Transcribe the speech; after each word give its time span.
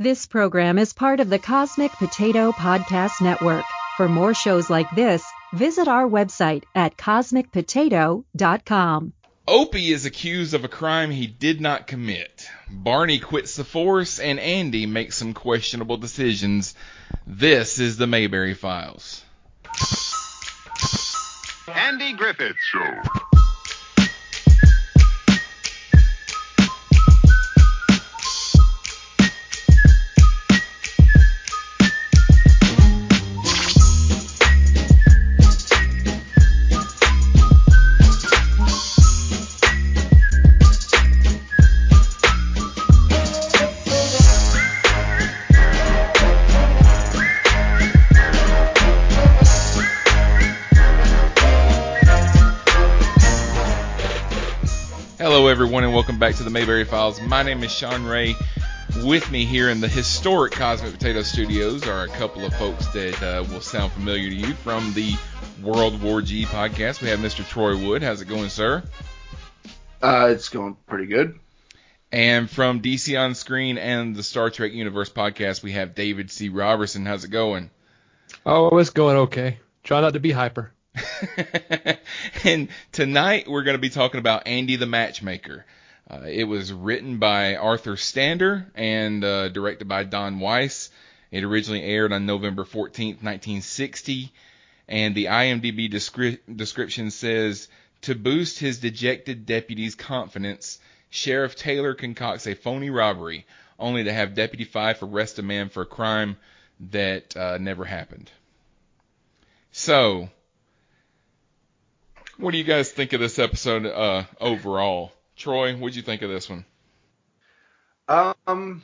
This 0.00 0.26
program 0.26 0.80
is 0.80 0.92
part 0.92 1.20
of 1.20 1.30
the 1.30 1.38
Cosmic 1.38 1.92
Potato 1.92 2.50
Podcast 2.50 3.20
Network. 3.20 3.64
For 3.96 4.08
more 4.08 4.34
shows 4.34 4.68
like 4.68 4.90
this, 4.96 5.24
visit 5.52 5.86
our 5.86 6.08
website 6.08 6.64
at 6.74 6.96
cosmicpotato.com. 6.96 9.12
Opie 9.46 9.92
is 9.92 10.04
accused 10.04 10.54
of 10.54 10.64
a 10.64 10.68
crime 10.68 11.12
he 11.12 11.28
did 11.28 11.60
not 11.60 11.86
commit. 11.86 12.48
Barney 12.68 13.20
quits 13.20 13.54
the 13.54 13.62
force, 13.62 14.18
and 14.18 14.40
Andy 14.40 14.86
makes 14.86 15.16
some 15.16 15.32
questionable 15.32 15.98
decisions. 15.98 16.74
This 17.24 17.78
is 17.78 17.96
the 17.96 18.08
Mayberry 18.08 18.54
Files. 18.54 19.22
Andy 21.68 22.14
Griffith 22.14 22.56
Show. 22.58 23.00
Back 56.24 56.36
to 56.36 56.42
the 56.42 56.48
Mayberry 56.48 56.86
Files. 56.86 57.20
My 57.20 57.42
name 57.42 57.62
is 57.62 57.70
Sean 57.70 58.06
Ray. 58.06 58.34
With 59.02 59.30
me 59.30 59.44
here 59.44 59.68
in 59.68 59.82
the 59.82 59.88
historic 59.88 60.54
Cosmic 60.54 60.94
Potato 60.94 61.20
Studios 61.20 61.86
are 61.86 62.04
a 62.04 62.08
couple 62.08 62.46
of 62.46 62.54
folks 62.54 62.86
that 62.94 63.22
uh, 63.22 63.44
will 63.50 63.60
sound 63.60 63.92
familiar 63.92 64.30
to 64.30 64.34
you 64.34 64.54
from 64.54 64.94
the 64.94 65.16
World 65.62 66.00
War 66.00 66.22
G 66.22 66.46
podcast. 66.46 67.02
We 67.02 67.08
have 67.08 67.18
Mr. 67.18 67.46
Troy 67.46 67.76
Wood. 67.76 68.02
How's 68.02 68.22
it 68.22 68.28
going, 68.28 68.48
sir? 68.48 68.82
Uh, 70.02 70.28
it's 70.30 70.48
going 70.48 70.78
pretty 70.86 71.04
good. 71.04 71.38
And 72.10 72.48
from 72.48 72.80
DC 72.80 73.20
On 73.20 73.34
Screen 73.34 73.76
and 73.76 74.16
the 74.16 74.22
Star 74.22 74.48
Trek 74.48 74.72
Universe 74.72 75.10
podcast, 75.10 75.62
we 75.62 75.72
have 75.72 75.94
David 75.94 76.30
C. 76.30 76.48
Robertson. 76.48 77.04
How's 77.04 77.24
it 77.24 77.32
going? 77.32 77.68
Oh, 78.46 78.78
it's 78.78 78.88
going 78.88 79.18
okay. 79.18 79.58
Try 79.82 80.00
not 80.00 80.14
to 80.14 80.20
be 80.20 80.32
hyper. 80.32 80.72
and 82.44 82.68
tonight 82.92 83.46
we're 83.46 83.64
going 83.64 83.76
to 83.76 83.78
be 83.78 83.90
talking 83.90 84.20
about 84.20 84.46
Andy 84.46 84.76
the 84.76 84.86
Matchmaker. 84.86 85.66
Uh, 86.10 86.20
it 86.26 86.44
was 86.44 86.72
written 86.72 87.18
by 87.18 87.56
Arthur 87.56 87.96
Stander 87.96 88.70
and 88.74 89.24
uh, 89.24 89.48
directed 89.48 89.88
by 89.88 90.04
Don 90.04 90.38
Weis. 90.38 90.90
It 91.30 91.44
originally 91.44 91.82
aired 91.82 92.12
on 92.12 92.26
November 92.26 92.64
14th, 92.64 93.22
1960, 93.22 94.32
and 94.86 95.14
the 95.14 95.26
IMDb 95.26 95.90
descri- 95.90 96.38
description 96.54 97.10
says 97.10 97.68
to 98.02 98.14
boost 98.14 98.58
his 98.58 98.78
dejected 98.78 99.46
deputy's 99.46 99.94
confidence, 99.94 100.78
Sheriff 101.08 101.56
Taylor 101.56 101.94
concocts 101.94 102.46
a 102.46 102.54
phony 102.54 102.90
robbery, 102.90 103.46
only 103.78 104.04
to 104.04 104.12
have 104.12 104.34
Deputy 104.34 104.64
Fife 104.64 105.02
arrest 105.02 105.38
a 105.38 105.42
man 105.42 105.70
for 105.70 105.82
a 105.82 105.86
crime 105.86 106.36
that 106.90 107.34
uh, 107.36 107.56
never 107.58 107.84
happened. 107.84 108.30
So, 109.72 110.28
what 112.36 112.50
do 112.50 112.58
you 112.58 112.64
guys 112.64 112.90
think 112.90 113.12
of 113.12 113.20
this 113.20 113.38
episode 113.38 113.86
uh, 113.86 114.24
overall? 114.40 115.12
Troy, 115.36 115.74
what'd 115.76 115.96
you 115.96 116.02
think 116.02 116.22
of 116.22 116.30
this 116.30 116.48
one? 116.48 116.64
Um, 118.08 118.82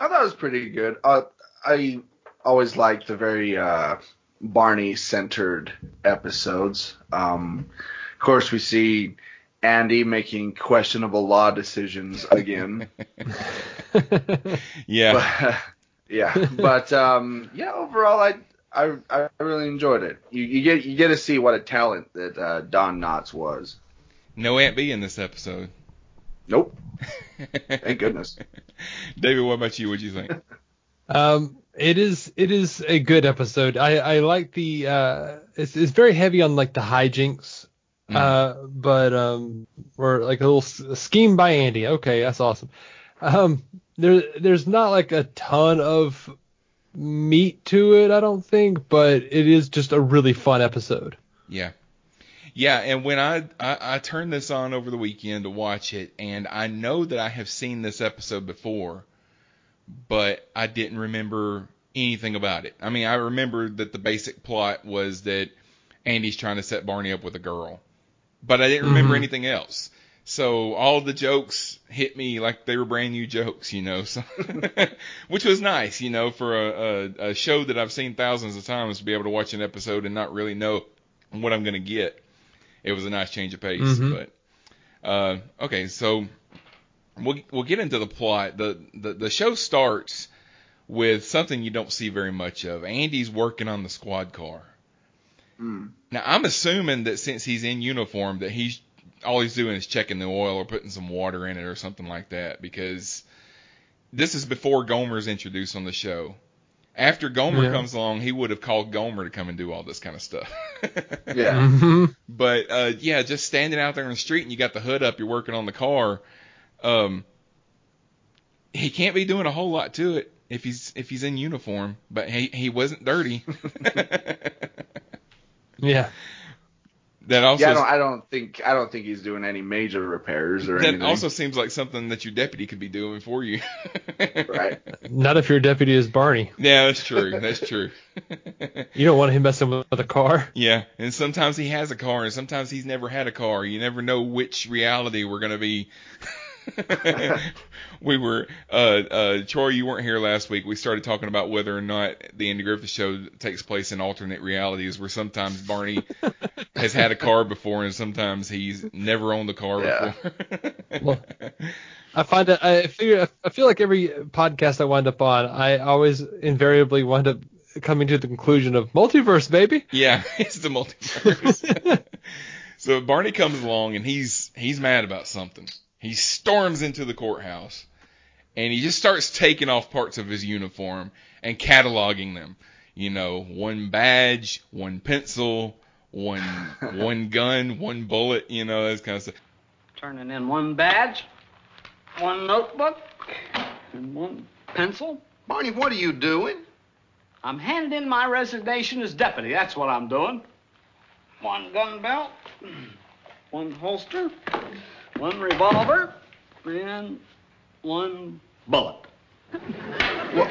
I 0.00 0.08
thought 0.08 0.20
it 0.20 0.24
was 0.24 0.34
pretty 0.34 0.70
good. 0.70 0.96
Uh, 1.02 1.22
I 1.64 2.00
always 2.44 2.76
liked 2.76 3.06
the 3.06 3.16
very 3.16 3.56
uh, 3.56 3.96
Barney 4.40 4.96
centered 4.96 5.72
episodes. 6.04 6.96
Um, 7.12 7.70
of 8.14 8.18
course, 8.18 8.50
we 8.52 8.58
see 8.58 9.16
Andy 9.62 10.04
making 10.04 10.54
questionable 10.54 11.26
law 11.26 11.50
decisions 11.50 12.24
again. 12.30 12.88
Yeah, 14.86 15.12
But, 15.14 15.56
yeah, 16.08 16.46
but 16.56 16.92
um, 16.92 17.50
yeah, 17.54 17.72
overall, 17.72 18.20
I, 18.20 18.34
I 18.72 18.96
I 19.10 19.28
really 19.40 19.66
enjoyed 19.68 20.02
it. 20.02 20.18
You, 20.30 20.42
you 20.44 20.62
get 20.62 20.84
you 20.84 20.96
get 20.96 21.08
to 21.08 21.16
see 21.16 21.38
what 21.38 21.54
a 21.54 21.60
talent 21.60 22.12
that 22.12 22.36
uh, 22.38 22.60
Don 22.62 23.00
Knotts 23.00 23.32
was. 23.32 23.76
no 24.36 24.58
Aunt 24.58 24.76
Bee 24.76 24.92
in 24.92 25.00
this 25.00 25.18
episode. 25.18 25.70
Nope, 26.48 26.76
thank 27.68 27.98
goodness. 27.98 28.36
David, 29.18 29.44
what 29.44 29.54
about 29.54 29.78
you? 29.78 29.90
What 29.90 30.00
do 30.00 30.06
you 30.06 30.12
think? 30.12 30.32
Um, 31.10 31.56
it 31.74 31.96
is 31.96 32.30
it 32.36 32.50
is 32.50 32.84
a 32.86 32.98
good 32.98 33.24
episode. 33.24 33.78
I 33.78 33.96
I 33.96 34.18
like 34.18 34.52
the 34.52 34.88
uh, 34.88 35.36
it's 35.56 35.74
it's 35.74 35.92
very 35.92 36.12
heavy 36.12 36.42
on 36.42 36.54
like 36.54 36.74
the 36.74 36.82
hijinks. 36.82 37.66
Mm. 38.10 38.16
Uh, 38.16 38.66
but 38.68 39.14
um, 39.14 39.66
or 39.96 40.18
like 40.18 40.42
a 40.42 40.44
little 40.44 40.58
s- 40.60 41.00
scheme 41.00 41.34
by 41.36 41.52
Andy. 41.52 41.86
Okay, 41.86 42.20
that's 42.20 42.40
awesome. 42.40 42.68
Um, 43.22 43.62
there 43.96 44.22
there's 44.38 44.66
not 44.66 44.90
like 44.90 45.12
a 45.12 45.24
ton 45.24 45.80
of 45.80 46.28
meat 46.94 47.64
to 47.66 47.94
it, 47.94 48.10
I 48.10 48.20
don't 48.20 48.44
think, 48.44 48.88
but 48.90 49.22
it 49.22 49.48
is 49.48 49.70
just 49.70 49.92
a 49.92 50.00
really 50.00 50.34
fun 50.34 50.60
episode. 50.60 51.16
Yeah. 51.48 51.70
Yeah, 52.58 52.78
and 52.80 53.04
when 53.04 53.20
I, 53.20 53.44
I 53.60 53.94
I 53.94 53.98
turned 54.00 54.32
this 54.32 54.50
on 54.50 54.74
over 54.74 54.90
the 54.90 54.96
weekend 54.96 55.44
to 55.44 55.50
watch 55.50 55.94
it, 55.94 56.12
and 56.18 56.48
I 56.50 56.66
know 56.66 57.04
that 57.04 57.20
I 57.20 57.28
have 57.28 57.48
seen 57.48 57.82
this 57.82 58.00
episode 58.00 58.46
before, 58.46 59.04
but 60.08 60.44
I 60.56 60.66
didn't 60.66 60.98
remember 60.98 61.68
anything 61.94 62.34
about 62.34 62.66
it. 62.66 62.74
I 62.82 62.90
mean, 62.90 63.06
I 63.06 63.14
remember 63.14 63.68
that 63.68 63.92
the 63.92 64.00
basic 64.00 64.42
plot 64.42 64.84
was 64.84 65.22
that 65.22 65.50
Andy's 66.04 66.36
trying 66.36 66.56
to 66.56 66.64
set 66.64 66.84
Barney 66.84 67.12
up 67.12 67.22
with 67.22 67.36
a 67.36 67.38
girl, 67.38 67.78
but 68.42 68.60
I 68.60 68.66
didn't 68.66 68.88
remember 68.88 69.14
Mhm. 69.14 69.18
anything 69.18 69.46
else. 69.46 69.90
So 70.24 70.74
all 70.74 71.00
the 71.00 71.12
jokes 71.14 71.78
hit 71.88 72.16
me 72.16 72.40
like 72.40 72.64
they 72.66 72.76
were 72.76 72.84
brand 72.84 73.12
new 73.12 73.28
jokes, 73.28 73.72
you 73.72 73.82
know, 73.82 74.02
so 74.14 74.24
which 75.28 75.44
was 75.44 75.60
nice, 75.60 76.00
you 76.00 76.10
know, 76.10 76.32
for 76.32 76.56
a, 76.56 76.70
a, 77.20 77.28
a 77.30 77.34
show 77.34 77.62
that 77.62 77.78
I've 77.78 77.92
seen 77.92 78.14
thousands 78.16 78.56
of 78.56 78.66
times 78.66 78.98
to 78.98 79.04
be 79.04 79.12
able 79.12 79.24
to 79.24 79.30
watch 79.30 79.54
an 79.54 79.62
episode 79.62 80.04
and 80.06 80.14
not 80.14 80.32
really 80.32 80.54
know 80.54 80.84
what 81.30 81.52
I'm 81.52 81.62
gonna 81.62 81.78
get. 81.78 82.20
It 82.82 82.92
was 82.92 83.04
a 83.04 83.10
nice 83.10 83.30
change 83.30 83.54
of 83.54 83.60
pace, 83.60 83.80
Mhm. 83.80 84.10
but 85.02 85.08
uh, 85.08 85.38
okay, 85.60 85.88
so 85.88 86.26
we'll 87.16 87.40
we'll 87.50 87.62
get 87.64 87.78
into 87.78 87.98
the 87.98 88.06
plot. 88.06 88.56
the 88.56 88.78
the 88.94 89.12
The 89.14 89.30
show 89.30 89.54
starts 89.54 90.28
with 90.86 91.24
something 91.26 91.62
you 91.62 91.70
don't 91.70 91.92
see 91.92 92.08
very 92.08 92.32
much 92.32 92.64
of. 92.64 92.84
Andy's 92.84 93.30
working 93.30 93.68
on 93.68 93.82
the 93.82 93.88
squad 93.88 94.32
car. 94.32 94.62
Mm. 95.60 95.90
Now 96.10 96.22
I'm 96.24 96.44
assuming 96.44 97.04
that 97.04 97.18
since 97.18 97.44
he's 97.44 97.64
in 97.64 97.82
uniform 97.82 98.38
that 98.40 98.50
he's 98.50 98.80
all 99.24 99.40
he's 99.40 99.54
doing 99.54 99.74
is 99.76 99.86
checking 99.86 100.18
the 100.20 100.26
oil 100.26 100.56
or 100.56 100.64
putting 100.64 100.90
some 100.90 101.08
water 101.08 101.46
in 101.48 101.58
it 101.58 101.64
or 101.64 101.74
something 101.74 102.06
like 102.06 102.28
that 102.28 102.62
because 102.62 103.24
this 104.12 104.34
is 104.36 104.44
before 104.46 104.84
Gomer's 104.84 105.26
introduced 105.26 105.74
on 105.74 105.84
the 105.84 105.92
show. 105.92 106.36
After 106.98 107.28
Gomer 107.28 107.62
Yeah. 107.62 107.70
comes 107.70 107.94
along, 107.94 108.20
he 108.20 108.32
would 108.32 108.50
have 108.50 108.60
called 108.60 108.90
Gomer 108.90 109.24
to 109.24 109.30
come 109.30 109.48
and 109.48 109.56
do 109.56 109.72
all 109.72 109.84
this 109.84 110.00
kind 110.00 110.16
of 110.16 110.20
stuff. 110.22 110.52
Yeah. 111.34 111.68
hmm 111.68 112.06
But 112.28 112.70
uh, 112.70 112.92
yeah, 112.98 113.22
just 113.22 113.46
standing 113.46 113.78
out 113.78 113.94
there 113.94 114.04
in 114.04 114.10
the 114.10 114.16
street 114.16 114.42
and 114.42 114.50
you 114.50 114.58
got 114.58 114.72
the 114.72 114.80
hood 114.80 115.02
up, 115.02 115.18
you're 115.18 115.28
working 115.28 115.54
on 115.54 115.66
the 115.66 115.72
car. 115.72 116.20
Um, 116.82 117.24
he 118.72 118.90
can't 118.90 119.14
be 119.14 119.24
doing 119.24 119.46
a 119.46 119.50
whole 119.52 119.70
lot 119.70 119.94
to 119.94 120.16
it 120.18 120.32
if 120.48 120.64
he's 120.64 120.92
if 120.96 121.08
he's 121.10 121.22
in 121.22 121.36
uniform. 121.36 121.96
But 122.10 122.28
he 122.30 122.46
he 122.52 122.68
wasn't 122.70 123.04
dirty. 123.04 123.44
Yeah. 125.80 126.10
That 127.26 127.44
also 127.44 127.62
Yeah, 127.64 127.70
I 127.70 127.74
don't, 127.74 127.86
I 127.86 127.96
don't 127.98 128.30
think 128.30 128.60
I 128.64 128.74
don't 128.74 128.90
think 128.90 129.04
he's 129.04 129.22
doing 129.22 129.44
any 129.44 129.60
major 129.60 130.00
repairs 130.00 130.68
or 130.68 130.78
that 130.78 130.86
anything. 130.88 131.02
also 131.06 131.28
seems 131.28 131.56
like 131.56 131.70
something 131.70 132.08
that 132.08 132.24
your 132.24 132.32
deputy 132.32 132.66
could 132.66 132.78
be 132.78 132.88
doing 132.88 133.20
for 133.20 133.44
you. 133.44 133.60
right. 134.18 134.80
Not 135.10 135.36
if 135.36 135.48
your 135.48 135.60
deputy 135.60 135.92
is 135.92 136.06
Barney. 136.08 136.52
Yeah, 136.58 136.86
that's 136.86 137.04
true. 137.04 137.38
That's 137.40 137.60
true. 137.60 137.90
You 138.94 139.06
don't 139.06 139.16
want 139.18 139.30
him 139.32 139.42
messing 139.42 139.70
with 139.70 140.00
a 140.00 140.04
car. 140.04 140.48
yeah, 140.54 140.84
and 140.98 141.14
sometimes 141.14 141.56
he 141.56 141.68
has 141.68 141.92
a 141.92 141.96
car, 141.96 142.24
and 142.24 142.32
sometimes 142.32 142.68
he's 142.68 142.84
never 142.84 143.08
had 143.08 143.28
a 143.28 143.32
car. 143.32 143.64
You 143.64 143.78
never 143.78 144.02
know 144.02 144.22
which 144.22 144.66
reality 144.68 145.22
we're 145.22 145.38
gonna 145.38 145.58
be. 145.58 145.88
we 148.00 148.16
were 148.16 148.46
uh 148.70 148.74
uh 149.10 149.38
Troy, 149.46 149.68
you 149.68 149.86
weren't 149.86 150.04
here 150.04 150.18
last 150.18 150.50
week. 150.50 150.64
We 150.66 150.76
started 150.76 151.04
talking 151.04 151.28
about 151.28 151.50
whether 151.50 151.76
or 151.76 151.80
not 151.82 152.16
the 152.34 152.50
Andy 152.50 152.62
Griffith 152.64 152.90
show 152.90 153.24
takes 153.38 153.62
place 153.62 153.92
in 153.92 154.00
alternate 154.00 154.40
realities 154.40 154.98
where 154.98 155.08
sometimes 155.08 155.60
Barney 155.62 156.02
has 156.76 156.92
had 156.92 157.10
a 157.10 157.16
car 157.16 157.44
before 157.44 157.84
and 157.84 157.94
sometimes 157.94 158.48
he's 158.48 158.84
never 158.92 159.32
owned 159.32 159.50
a 159.50 159.54
car 159.54 159.82
Yeah. 159.84 160.12
before. 160.22 160.74
Well, 161.02 161.20
I 162.14 162.22
find 162.22 162.48
that 162.48 162.64
I 162.64 162.86
figure 162.86 163.28
I 163.44 163.50
feel 163.50 163.66
like 163.66 163.80
every 163.80 164.08
podcast 164.08 164.80
I 164.80 164.84
wind 164.84 165.06
up 165.06 165.20
on, 165.20 165.46
I 165.46 165.78
always 165.78 166.20
invariably 166.20 167.02
wind 167.02 167.28
up 167.28 167.38
coming 167.82 168.08
to 168.08 168.16
the 168.18 168.26
conclusion 168.26 168.74
of 168.74 168.92
multiverse, 168.94 169.50
baby. 169.50 169.84
Yeah, 169.92 170.22
it's 170.38 170.56
the 170.58 170.70
multiverse. 170.70 172.02
so 172.78 173.00
Barney 173.02 173.32
comes 173.32 173.62
along 173.62 173.96
and 173.96 174.04
he's 174.06 174.50
he's 174.56 174.80
mad 174.80 175.04
about 175.04 175.28
something. 175.28 175.68
He 175.98 176.14
storms 176.14 176.82
into 176.82 177.04
the 177.04 177.14
courthouse 177.14 177.86
and 178.56 178.72
he 178.72 178.80
just 178.80 178.98
starts 178.98 179.30
taking 179.36 179.68
off 179.68 179.90
parts 179.90 180.18
of 180.18 180.26
his 180.26 180.44
uniform 180.44 181.12
and 181.42 181.58
cataloging 181.58 182.34
them. 182.34 182.56
You 182.94 183.10
know, 183.10 183.44
one 183.44 183.90
badge, 183.90 184.64
one 184.72 184.98
pencil, 184.98 185.76
one 186.10 186.42
one 186.94 187.28
gun, 187.28 187.78
one 187.78 188.04
bullet. 188.04 188.50
You 188.50 188.64
know, 188.64 188.88
that 188.88 189.04
kind 189.04 189.16
of 189.16 189.22
stuff. 189.22 189.34
Turning 189.96 190.30
in 190.30 190.48
one 190.48 190.74
badge, 190.74 191.24
one 192.18 192.46
notebook, 192.46 193.00
and 193.92 194.14
one 194.14 194.46
pencil. 194.66 195.22
Barney, 195.46 195.70
what 195.70 195.92
are 195.92 195.96
you 195.96 196.12
doing? 196.12 196.56
I'm 197.44 197.58
handing 197.58 198.02
in 198.02 198.08
my 198.08 198.26
resignation 198.26 199.02
as 199.02 199.14
deputy. 199.14 199.52
That's 199.52 199.76
what 199.76 199.88
I'm 199.88 200.08
doing. 200.08 200.42
One 201.40 201.72
gun 201.72 202.02
belt, 202.02 202.32
one 203.50 203.70
holster, 203.70 204.30
one 205.18 205.40
revolver, 205.40 206.14
and 206.64 207.18
one 207.82 208.40
bullet. 208.66 209.06
Well, 209.52 210.50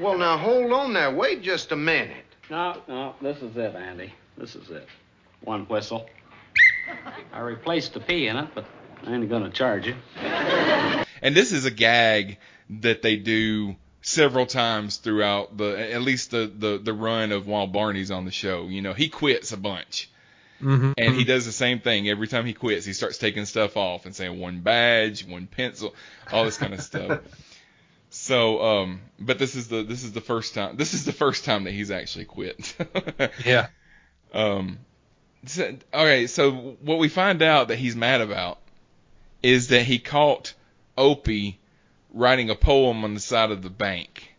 well, 0.00 0.18
now 0.18 0.36
hold 0.36 0.72
on 0.72 0.92
there. 0.92 1.10
Wait 1.10 1.42
just 1.42 1.72
a 1.72 1.76
minute. 1.76 2.24
No, 2.50 2.82
no, 2.88 3.14
this 3.22 3.40
is 3.42 3.56
it, 3.56 3.74
Andy. 3.74 4.12
This 4.36 4.56
is 4.56 4.68
it. 4.70 4.88
One 5.42 5.64
whistle. 5.66 6.06
I 7.32 7.40
replaced 7.40 7.94
the 7.94 8.00
pea 8.00 8.26
in 8.28 8.36
it, 8.36 8.48
but 8.54 8.66
I 9.06 9.14
ain't 9.14 9.28
gonna 9.30 9.50
charge 9.50 9.86
you. 9.86 9.94
And 11.22 11.34
this 11.34 11.52
is 11.52 11.64
a 11.64 11.70
gag 11.70 12.38
that 12.80 13.02
they 13.02 13.16
do 13.16 13.76
several 14.02 14.44
times 14.44 14.98
throughout 14.98 15.56
the 15.56 15.92
at 15.92 16.02
least 16.02 16.30
the 16.30 16.52
the, 16.54 16.78
the 16.78 16.92
run 16.92 17.32
of 17.32 17.46
while 17.46 17.66
Barney's 17.66 18.10
on 18.10 18.24
the 18.26 18.30
show. 18.30 18.66
You 18.66 18.82
know, 18.82 18.92
he 18.92 19.08
quits 19.08 19.52
a 19.52 19.56
bunch. 19.56 20.10
Mm-hmm. 20.64 20.92
And 20.96 21.14
he 21.14 21.24
does 21.24 21.44
the 21.44 21.52
same 21.52 21.80
thing 21.80 22.08
every 22.08 22.26
time 22.26 22.46
he 22.46 22.54
quits. 22.54 22.86
He 22.86 22.94
starts 22.94 23.18
taking 23.18 23.44
stuff 23.44 23.76
off 23.76 24.06
and 24.06 24.16
saying 24.16 24.40
one 24.40 24.60
badge, 24.60 25.26
one 25.26 25.46
pencil, 25.46 25.94
all 26.32 26.44
this 26.44 26.56
kind 26.56 26.74
of 26.74 26.80
stuff. 26.80 27.20
So, 28.16 28.62
um, 28.62 29.00
but 29.18 29.40
this 29.40 29.56
is 29.56 29.66
the 29.66 29.82
this 29.82 30.04
is 30.04 30.12
the 30.12 30.20
first 30.20 30.54
time 30.54 30.76
this 30.76 30.94
is 30.94 31.04
the 31.04 31.12
first 31.12 31.44
time 31.44 31.64
that 31.64 31.72
he's 31.72 31.90
actually 31.90 32.26
quit. 32.26 32.76
Yeah. 33.44 33.66
Um, 34.32 34.78
so, 35.46 35.76
right. 35.92 36.30
So 36.30 36.52
what 36.52 37.00
we 37.00 37.08
find 37.08 37.42
out 37.42 37.68
that 37.68 37.76
he's 37.76 37.96
mad 37.96 38.20
about 38.20 38.58
is 39.42 39.68
that 39.68 39.82
he 39.82 39.98
caught 39.98 40.54
Opie 40.96 41.58
writing 42.12 42.50
a 42.50 42.54
poem 42.54 43.02
on 43.02 43.14
the 43.14 43.20
side 43.20 43.50
of 43.50 43.62
the 43.62 43.70
bank. 43.70 44.33